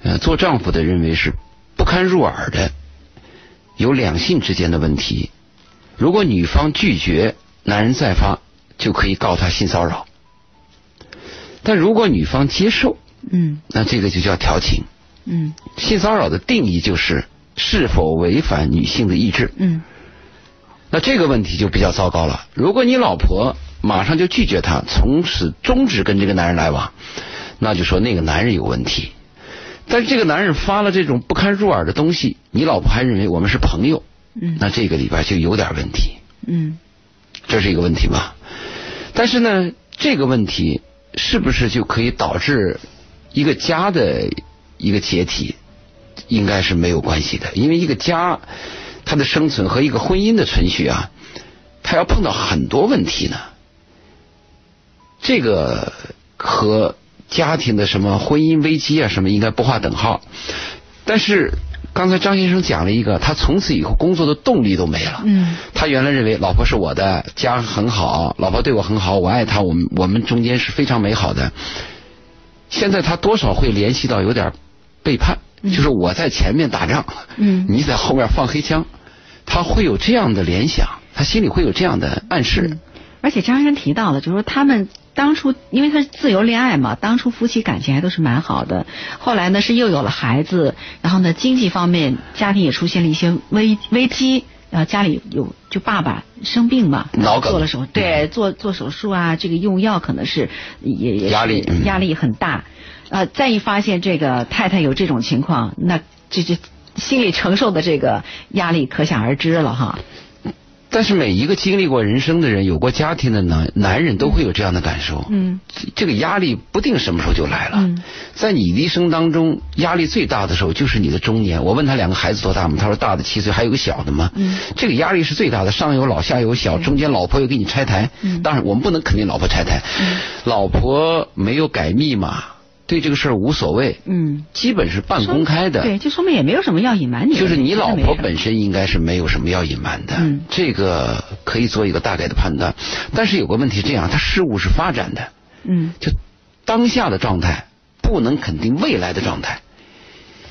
[0.03, 1.35] 呃，做丈夫的认为是
[1.77, 2.73] 不堪入耳的，
[3.77, 5.31] 有两性之间的问题，
[5.97, 7.35] 如果女方拒绝，
[7.65, 8.39] 男人再发
[8.79, 10.07] 就可以告他性骚扰，
[11.63, 12.97] 但如果女方接受，
[13.31, 14.85] 嗯，那这个就叫调情。
[15.27, 19.53] 嗯，性骚扰的定义就是是否违反女性的意志。
[19.57, 19.83] 嗯，
[20.89, 22.47] 那这个问题就比较糟糕了。
[22.55, 26.93] 如果你老婆马上就拒绝他，从此终止跟这个男人来往，
[27.59, 29.13] 那就说那个男人有问题。
[29.89, 34.03] 但是这个男人发了这种不堪入耳的东西，你老婆还认为我们是朋友。
[34.41, 36.13] 嗯，那这个里边就有点问题。
[36.47, 36.79] 嗯，
[37.49, 38.37] 这是一个问题吧？
[39.15, 40.81] 但是呢，这个问题
[41.15, 42.79] 是不是就可以导致
[43.33, 44.29] 一个家的？
[44.83, 45.57] 一个解体
[46.27, 48.41] 应该是没有关系的，因为一个家
[49.05, 51.11] 它的生存和一个婚姻的存续啊，
[51.83, 53.37] 它要碰到很多问题呢。
[55.23, 55.93] 这个
[56.37, 56.97] 和
[57.29, 60.21] 家庭的什么婚姻危机啊什么应该不划等号。
[61.05, 61.53] 但是
[61.93, 65.23] 刚才张先生讲了一个，他从此以后工作的动力都没了。
[65.25, 65.57] 嗯。
[65.75, 71.53] 他原来认为老婆是我的，家很好，老婆对我很好，我爱她，我们我们中间是非常美好的。
[72.69, 74.53] 现在他多少会联系到有点。
[75.03, 77.07] 背叛就是我在前面打仗，
[77.39, 78.85] 嗯，你在后面放黑枪，
[79.47, 82.77] 他会有这样的联想，他心里会有这样的暗示。
[83.23, 84.91] 而且张先生提到了，就是说他们
[85.21, 88.87] 当初因为他是自由恋爱嘛，当初夫妻感情还都是蛮好的。
[89.19, 100.49] 后来呢是又有了孩子，然后呢经济方面家庭也出现了一些危危机，然后家里有就爸爸生病嘛，脑梗做了手对做做手术啊，这个用药可能是
[100.81, 102.65] 也也压力压力很大。
[103.11, 106.01] 呃，再一发现这个太太有这种情况，那
[106.31, 106.57] 这这
[106.97, 109.99] 心理承受的这个压力可想而知了哈。
[110.91, 115.25] 但是每一个经历过人生的人，有过家庭的男男人，都会有这样的感受。
[115.31, 115.61] 嗯，
[115.95, 117.77] 这个压力不定什么时候就来了。
[117.79, 118.03] 嗯，
[118.35, 121.65] 在你的一生当中，压力最大的时候就是你的中年。
[121.65, 122.77] 我问他两个孩子多大吗？
[122.79, 124.33] 他说大的七岁，还有个小的吗？
[124.35, 128.11] 嗯，这个压力是最大的，上有老下有小，中间老婆又给你拆台。
[128.23, 129.81] 嗯，当然我们不能肯定老婆拆台。
[130.01, 132.43] 嗯，老婆没有改密码。
[132.91, 137.39] 对这个事儿无所谓，嗯，基本是半公开的，对，就说明也没有什么要隐瞒你。
[137.39, 142.75] 就是你老婆本身应该是没有什么要隐瞒的，嗯，这个可以做一个大概的判断。
[143.15, 145.29] 但是有个问题，这样，他事物是发展的，
[145.63, 146.11] 嗯，就
[146.65, 147.67] 当下的状态
[148.03, 149.61] 不能肯定未来的状态，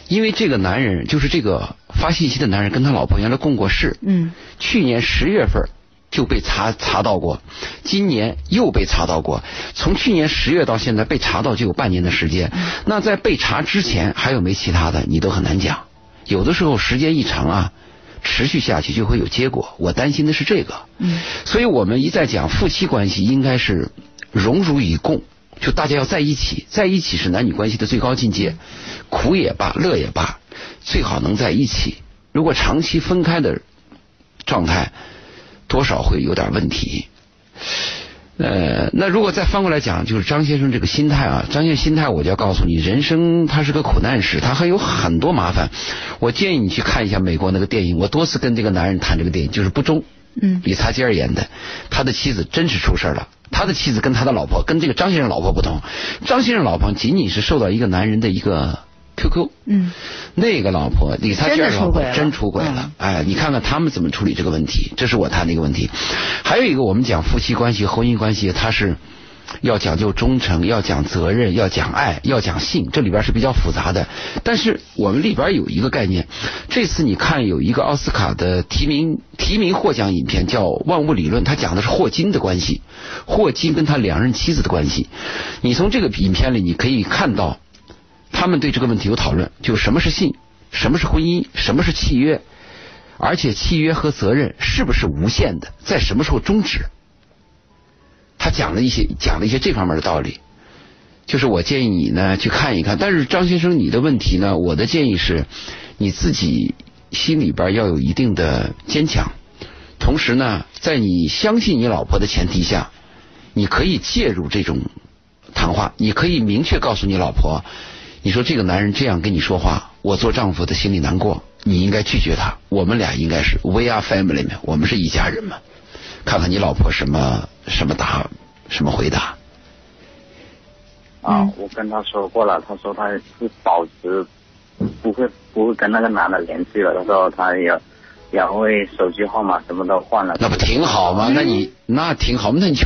[0.08, 5.68] 因为这个男人就是这个发信息的男人，跟他老婆原来共过事，嗯，去年十月份。
[6.12, 7.40] 就被查查到过，
[7.84, 9.44] 今年又被查到过。
[9.76, 12.52] 从去年十月到现在被查到就有半年的时间。
[12.86, 15.82] 那在被查之前还有没其他的，你都很难讲。
[16.26, 17.74] 有的时候时间一长啊，
[18.24, 19.76] 持续下去就会有结果。
[19.78, 20.82] 我担心的是这个。
[20.98, 21.22] 嗯。
[21.46, 23.92] 所以我们一再讲夫妻关系应该是
[24.32, 25.22] 荣辱与共，
[25.62, 28.56] 就大家要在一起，在一起是男女关系的最高境界。
[29.10, 30.40] 苦也罢，乐也罢，
[30.82, 31.98] 最好能在一起。
[32.32, 33.62] 如果长期分开的
[34.48, 34.92] 状态。
[35.70, 37.06] 多少会有点问题，
[38.38, 45.70] 呃，那如果再翻过来讲，就是张先生这个心态啊，张先生心态，我就要告诉你，人生它是个苦难史，它还有很多麻烦。
[46.20, 50.04] 我建议你去看一下美国那个电影，我多次跟这个男人谈这个电影，就是不忠，
[50.42, 51.48] 嗯，理查基尔演的，
[51.92, 55.82] 他的妻子真是出事了，他的妻子跟他的老婆跟这个张先生老婆不同，
[56.26, 58.80] 张先生老婆仅仅是受到一个男人的一个。
[59.20, 59.92] QQ，嗯，
[60.34, 65.90] 那个老婆李才娟老婆真出轨了，哎，你看看他们怎么处理这个问题，这是我谈的一个问题。
[66.44, 68.96] 还有一个，我们讲夫妻关系、婚姻关系，它是
[69.62, 74.08] 要讲究忠诚，要讲责任，要讲爱，要讲性，这里边是比较复杂的。
[74.44, 76.28] 但是我们里边有一个概念，
[76.70, 82.82] 这次你看有一个奥斯卡的提名提名获奖影片叫《万物理论》，它讲的是霍金的关系，
[83.26, 85.10] 霍金跟他两任妻子的关系。
[85.62, 87.60] 你从这个影片里你可以看到。
[88.40, 90.34] 他们对这个问题有讨论，就什么是信，
[90.72, 92.40] 什么是婚姻，什么是契约，
[93.18, 96.86] 而且契约和责任是不是无限的，在什么时候终止？
[98.38, 100.40] 他讲了一些讲了一些这方面的道理，
[101.26, 102.98] 就是我建议你呢去看一看。
[102.98, 105.46] 但是张先生，你的问题呢，我的建议是，
[105.98, 106.76] 你自己
[107.12, 109.34] 心里边要有一定的坚强，
[110.00, 112.90] 同时呢，在你相信你老婆的前提下，
[113.54, 114.80] 你可以介入这种
[115.54, 117.66] 谈话，你可以明确告诉你老婆。
[118.22, 121.44] 你说这个男人这样跟你说话，我做丈夫的心里难过。
[121.64, 122.58] 你应该拒绝他。
[122.70, 125.58] 我们俩应该是 We are family 嘛，我们是一家人嘛。
[126.26, 128.30] 看看你老婆什么什么答，
[128.70, 129.36] 什么回答。
[131.22, 133.22] 啊，我跟他说过了，他说他是
[133.64, 134.26] 保持
[135.02, 136.94] 不会不会跟那个男的联系了。
[136.96, 137.80] 他说他也。
[138.32, 141.32] 两位手机号码什么都换了，那不挺好吗？
[141.34, 142.86] 那你那挺好， 那你就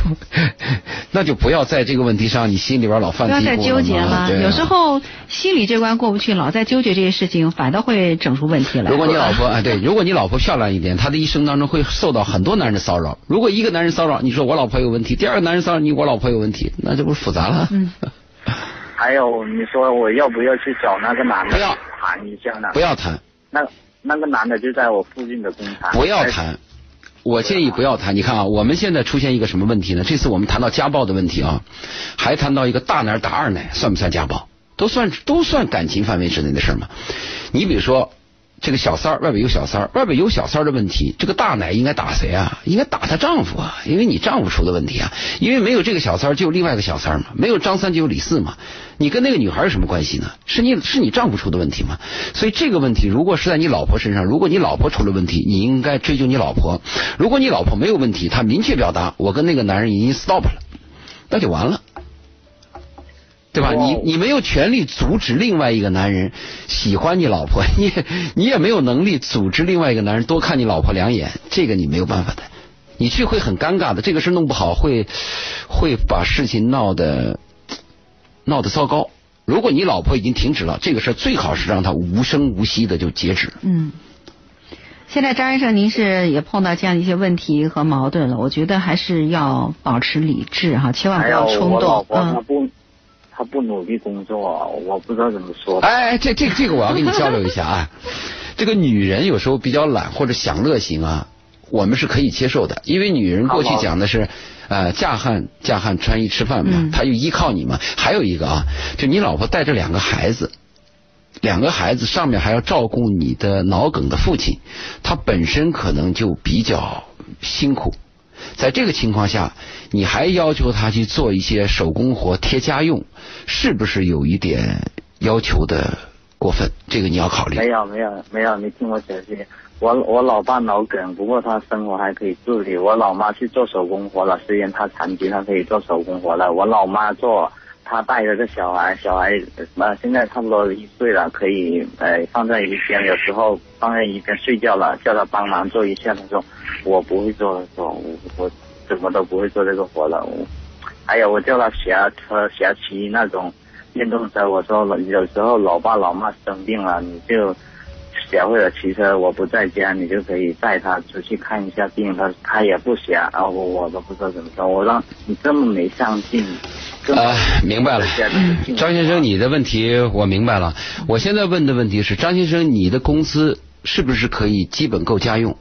[1.12, 4.30] 那就不要在这个问题上，你心里边老犯不要再纠结了。
[4.42, 8.90] 有时候心里这关过不去，老在纠结这些事情，反倒会整出问题来。
[8.90, 13.18] 如果你老婆哎， 对，如果你老婆漂亮一点，她的一生当中会受到很多男人的骚扰。
[13.26, 17.68] 如果一个男人骚扰，你说我老婆有问题；第二个男人骚扰你，我老婆有问题，那这不是复杂了？
[17.70, 17.92] 嗯。
[18.96, 21.56] 还有，你说我要不要去找那个男的？
[21.56, 22.68] 不要谈一下呢？
[22.72, 23.18] 不要谈。
[23.50, 23.60] 那。
[24.04, 25.90] 那个男的就在我附近的工厂。
[25.92, 26.58] 不要谈，
[27.22, 28.14] 我建议不要谈。
[28.14, 30.04] 你看啊，我们现在出现一个什么问题呢？
[30.04, 31.62] 这次我们谈到家暴的问题啊，
[32.16, 34.48] 还谈到一个大奶打二奶，算不算家暴？
[34.76, 36.88] 都算都算感情范围之内的事嘛。
[37.52, 38.12] 你比如说。
[38.64, 42.60] 这个小三儿外边有小三儿，外边有小三儿的问题，这个大奶应该打谁啊？
[42.64, 45.12] 应该打她丈夫啊，因为你丈夫出的问题啊。
[45.38, 47.26] 因为没有这个小三儿，就有另外一个小三儿嘛。
[47.34, 48.56] 没有张三就有李四嘛。
[48.96, 50.30] 你跟那个女孩有什么关系呢？
[50.46, 51.98] 是你是你丈夫出的问题嘛？
[52.32, 56.80] 所以这个问题如果是在你老婆身上，如果你老婆出了问题，你应该追究你老婆。
[57.18, 60.62] 如果你老婆没有问题，她明确表达我跟那个男人已经 stop 了，
[61.28, 61.82] 那就完了。
[63.54, 63.72] 对吧？
[63.72, 66.32] 你你没有权利阻止另外一个男人
[66.66, 67.92] 喜欢你老婆， 你
[68.34, 72.42] 你也没有能力阻止另外一个男人多看你老婆两眼，这个你没有办法的。
[72.98, 75.06] 你去会很尴尬的，这个事弄不好会
[75.68, 77.38] 会把事情闹得
[78.44, 79.08] 闹得糟糕。
[79.44, 83.52] 如果你老婆已经停止了这个事，最好是让她无声无息的就截止。
[83.62, 83.92] 嗯。
[85.06, 92.06] 现在张医生，您是也碰到这样一些问题和矛盾了，我觉得还是要保持理智哈，千万不要冲动。
[92.08, 92.70] 嗯。
[93.36, 95.80] 他不努力工作，我不知道怎么说。
[95.80, 97.90] 哎，这这这个我要跟你交流一下啊。
[98.56, 101.26] 这个女人有时候比较懒或者享乐型啊，
[101.70, 104.28] 我们是可以接受的，因为女人过去讲的是
[104.68, 107.80] 呃嫁汉嫁汉穿衣吃饭嘛，她就依靠你嘛。
[107.96, 108.64] 还有一个啊，
[108.96, 110.52] 就你老婆带着两个孩子，
[111.40, 114.60] 两个孩子上面还要照顾你的脑梗的父亲，
[115.02, 117.02] 他本身可能就比较
[117.40, 117.92] 辛苦。
[118.56, 119.52] 在这个情况下，
[119.90, 123.04] 你还要求他去做一些手工活、贴家用，
[123.46, 124.80] 是不是有一点
[125.18, 125.98] 要求的
[126.38, 126.70] 过分？
[126.88, 127.56] 这个你要考虑。
[127.56, 129.46] 没有没有没有，你听我解释。
[129.80, 132.76] 我我老爸脑梗，不过他生活还可以自理。
[132.76, 136.52] 我老妈去做手工活了，虽然他残疾，他可以做手工活了。
[136.52, 137.50] 我老妈做，
[137.84, 139.32] 他带着个小孩，小孩
[139.76, 146.14] 呃现在差不多一岁了，可以呃放在一边，有时候放在一边睡觉了，叫他帮忙做一下。
[146.14, 146.44] 他说
[146.84, 148.02] 我不会做，说我
[148.36, 148.50] 我
[148.88, 150.26] 怎么都不会做这个活了。
[151.06, 153.52] 还有我叫他学车学骑那种
[153.92, 157.54] 电动车，我说有时候老爸老妈生病了，你就。
[158.30, 162.16] 学会了骑车，我不在家，你就可以带他出去看一下病。
[162.16, 164.66] 他他也不学，然后我都不知道怎么说。
[164.66, 166.42] 我让你这么没上进。
[167.06, 168.06] 呃，明白了，
[168.76, 170.74] 张先生，你的问题我明白了。
[171.06, 175.56] 我现在问的问题是，张先生，你的工资是不是可以基本够家用？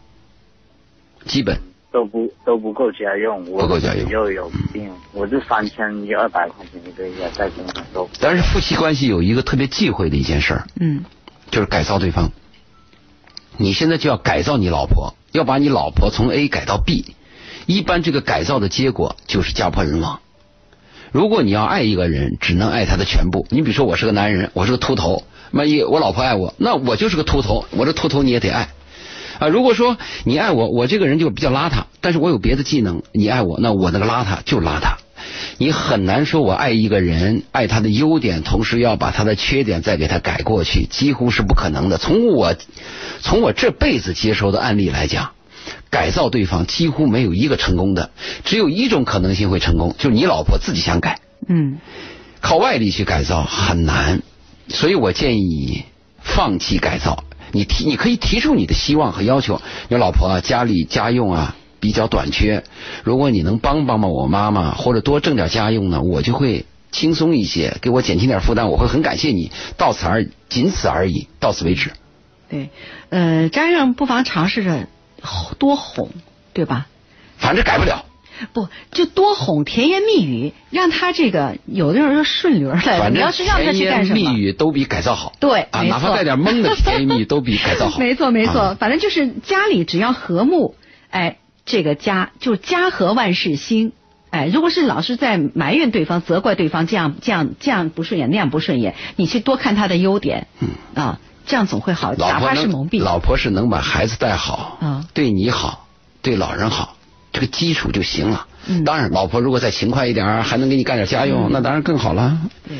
[1.26, 1.60] 基本
[1.92, 7.84] 都不都不够家用，不够家用又有病，我就三千一二百块钱一个月在工厂
[8.20, 11.04] 但是夫妻关系有一个特别忌讳的一件事儿，嗯，
[11.52, 12.32] 就是改造对方。
[13.58, 17.16] 你现在就要改造你老婆，要把你老婆从 A 改到 B，
[17.66, 20.20] 一般这个改造的结果就是家破人亡。
[21.14, 23.46] 如果你要爱一个人，只能爱他的全部。
[23.52, 28.70] 你比如说，我是个男人，我是个秃头，万一我老婆爱我，那我就是个秃头，我这秃头你也得爱
[29.38, 29.48] 啊。
[29.48, 34.96] 如果说你爱我，我这个人就比较邋遢，但是我有别的技能，你爱我，那我那个邋遢就邋遢。
[35.60, 42.00] 你很难说，我爱一个人，爱他的优点，同时要把他的缺点再给他改过去，几乎是不可能的。
[42.00, 42.56] 从我
[43.22, 45.30] 从我这辈子接收的案例来讲，
[45.94, 48.10] 改造对方几乎没有一个成功的，
[48.44, 51.20] 只有一种可能性会成功，就是你老婆自己想改。
[51.48, 51.78] 嗯，
[52.42, 54.24] 靠外力去改造很难，
[54.70, 55.86] 所以我建议你
[56.20, 57.24] 放弃改造。
[57.52, 59.62] 你提，你可以提出你的希望和要求。
[59.90, 61.56] 你老婆啊家里家用啊。
[61.84, 62.64] 比较短缺，
[63.04, 69.52] 如果你能帮帮帮我妈妈，或者多挣点家用呢，我就会轻松一些，给我减轻点负担，我会很感谢你。
[69.76, 71.92] 到此而仅此而已，到此为止。
[72.50, 72.70] 对，
[73.10, 74.88] 呃，张先生不妨尝试着
[75.58, 76.10] 多哄，
[76.54, 76.88] 对吧？
[77.38, 78.06] 反正改不了。
[78.52, 83.10] 不，就多哄，甜言蜜语，让他这个有的人要顺流来。
[83.10, 84.16] 你要是让他去干什么？
[84.16, 85.34] 甜言蜜语都比改造好。
[85.40, 87.98] 对，啊，哪怕带点懵的甜言蜜语都比改造好。
[88.02, 90.76] 没错，没错，反正就是家里只要和睦，
[91.10, 91.38] 哎。
[91.66, 93.94] 这个家就家和万事兴，
[94.32, 102.14] 哎，如果是老是在埋怨对方、责怪对方，这样这样这样不顺眼，那样不顺眼，你去多看他的优点，嗯啊，这样总会好。
[102.14, 103.02] 老婆是蒙蔽。
[103.02, 105.88] 老婆是能把孩子带好，啊，对你好，
[106.22, 106.96] 对老人好，
[107.32, 108.48] 这个基础就行了。
[108.68, 112.40] 嗯，当然，老婆如果再勤快一点，还能给你干点家用，那当然更好了。
[112.68, 112.78] 对。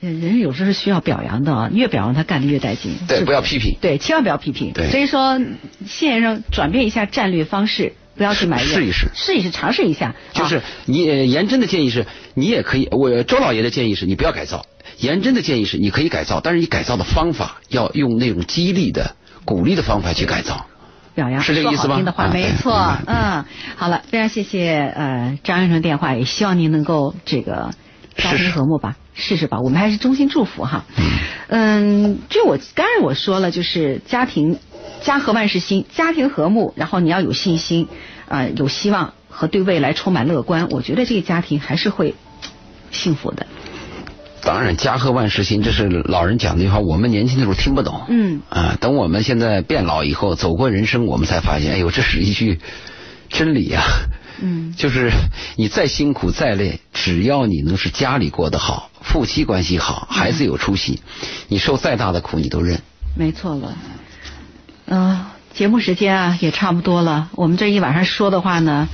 [0.00, 2.94] 人有时候是需要表扬的啊，越表扬他干的越带劲。
[3.08, 3.74] 对，不要批评。
[3.80, 4.72] 对，千万不要批评。
[4.74, 4.90] 对。
[4.90, 5.38] 所以说，
[5.86, 7.94] 谢先生转变一下战略方式。
[8.16, 10.14] 不要去埋怨，试一试，试一试，尝试一下。
[10.32, 12.88] 就是你严真的建议是，你也可以。
[12.90, 14.64] 我周老爷的建议是你不要改造。
[14.98, 20.66] 严真的建议是，你可以改造，但是你改造的方法要用那种激励的、鼓励的方法去改造。
[21.14, 22.00] 表扬是这个意思吧？
[22.32, 23.44] 没错，嗯，
[23.76, 27.72] 好了，非常谢谢呃张先生电话，也希望您能够这个
[28.16, 30.84] 家庭和睦吧，试试吧，我们还是衷心祝福哈。
[31.48, 34.58] 嗯，就我刚才我说了，就是家庭。
[35.04, 37.86] 家和万事兴，家庭和睦，然后你要有信心，
[38.26, 42.14] 呃，有希望和对未来充满乐观，我觉得这个家庭还是会
[42.90, 43.46] 幸福的。
[44.40, 48.02] 当然，家和万事兴，这是老人讲的一句话，我们年轻的时候听不懂。
[48.08, 48.40] 嗯。
[48.48, 52.60] 啊，等我们现在变老以后，走过人生，我们才发现，哎呦，这是一句
[53.28, 53.82] 真理呀。
[54.40, 54.74] 嗯。
[54.76, 55.10] 就是
[55.56, 61.00] 你再辛苦再累，只要你能是家里过得好，夫妻关系好，孩子有出息，
[61.48, 62.80] 你受再大的苦你都认。
[63.16, 63.76] 没错了。
[64.86, 67.28] 嗯，节目时间啊也差不多了。
[67.34, 68.88] 我们这一晚上说的话呢，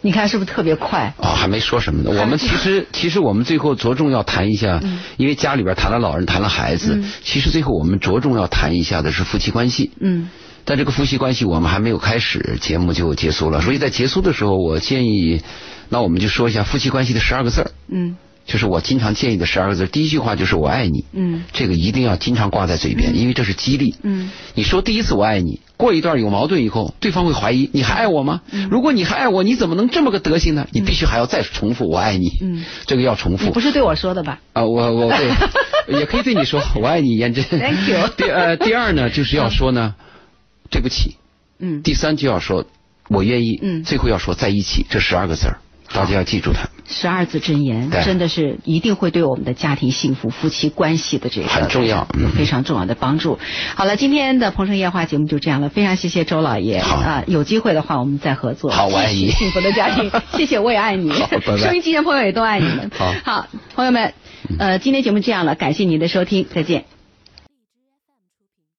[0.00, 1.14] 你看是不是特别快？
[1.18, 2.20] 哦，还没说什么呢。
[2.20, 4.80] 我们其实其实我们最后着重要谈一下，
[5.16, 9.92] 因为家里边谈了老人，谈了孩子，其实最后我们着重要谈一下的是夫妻关系。
[10.00, 10.28] 嗯。
[10.64, 13.62] 但这个夫妻关系我们还没有开始，节目就结束了。
[13.62, 15.42] 所以在结束的时候，我建议，
[15.88, 17.70] 那我们就说一下夫妻关系的十二个字儿。
[17.90, 18.16] 嗯。
[18.48, 21.04] 就是我经常建议的十二个字，第一句话就是“我爱你”。
[21.12, 23.94] 嗯，这个一定要经常挂在嘴边，因为这是激励。
[24.02, 28.40] 嗯，你说第一次“我爱你”，过一段有矛盾以后，对方会怀疑你还爱我吗？
[28.70, 30.66] 如果你还爱我，你怎么能这么个德行呢？
[30.72, 32.32] 你必须还要再重复“我爱你”。
[32.40, 33.50] 嗯，这个要重复。
[33.50, 34.40] 不是对我说的吧？
[34.54, 35.30] 啊，我我对，
[36.00, 37.44] 也可以对你说“我爱你”，燕真。
[37.44, 38.08] Thank you。
[38.16, 39.94] 第呃第二呢，就是要说呢，
[40.70, 41.16] 对不起。
[41.58, 41.82] 嗯。
[41.82, 42.64] 第三就要说
[43.10, 43.58] “我愿意”。
[43.62, 43.84] 嗯。
[43.84, 45.58] 最后要说在一起，这十二个字儿。
[45.92, 46.68] 大家要记住它。
[46.90, 53.38] 十二字真言，真的是一定会对我们的家庭幸福、夫妻关系的这个很重要，有非常重要的帮助。
[53.74, 57.24] 好了，今天的《鹏城夜话》节目就这样了，非常谢谢周老爷啊！
[57.26, 58.70] 有机会的话，我们再合作。
[58.70, 59.30] 好，我爱你。
[59.30, 61.12] 幸福的家庭， 谢谢，我也爱你。
[61.58, 62.90] 收音机前朋友也都爱你们。
[62.96, 64.14] 好，好，朋友们，
[64.58, 66.97] 呃，今天节目这样了，感谢您的收听，再见。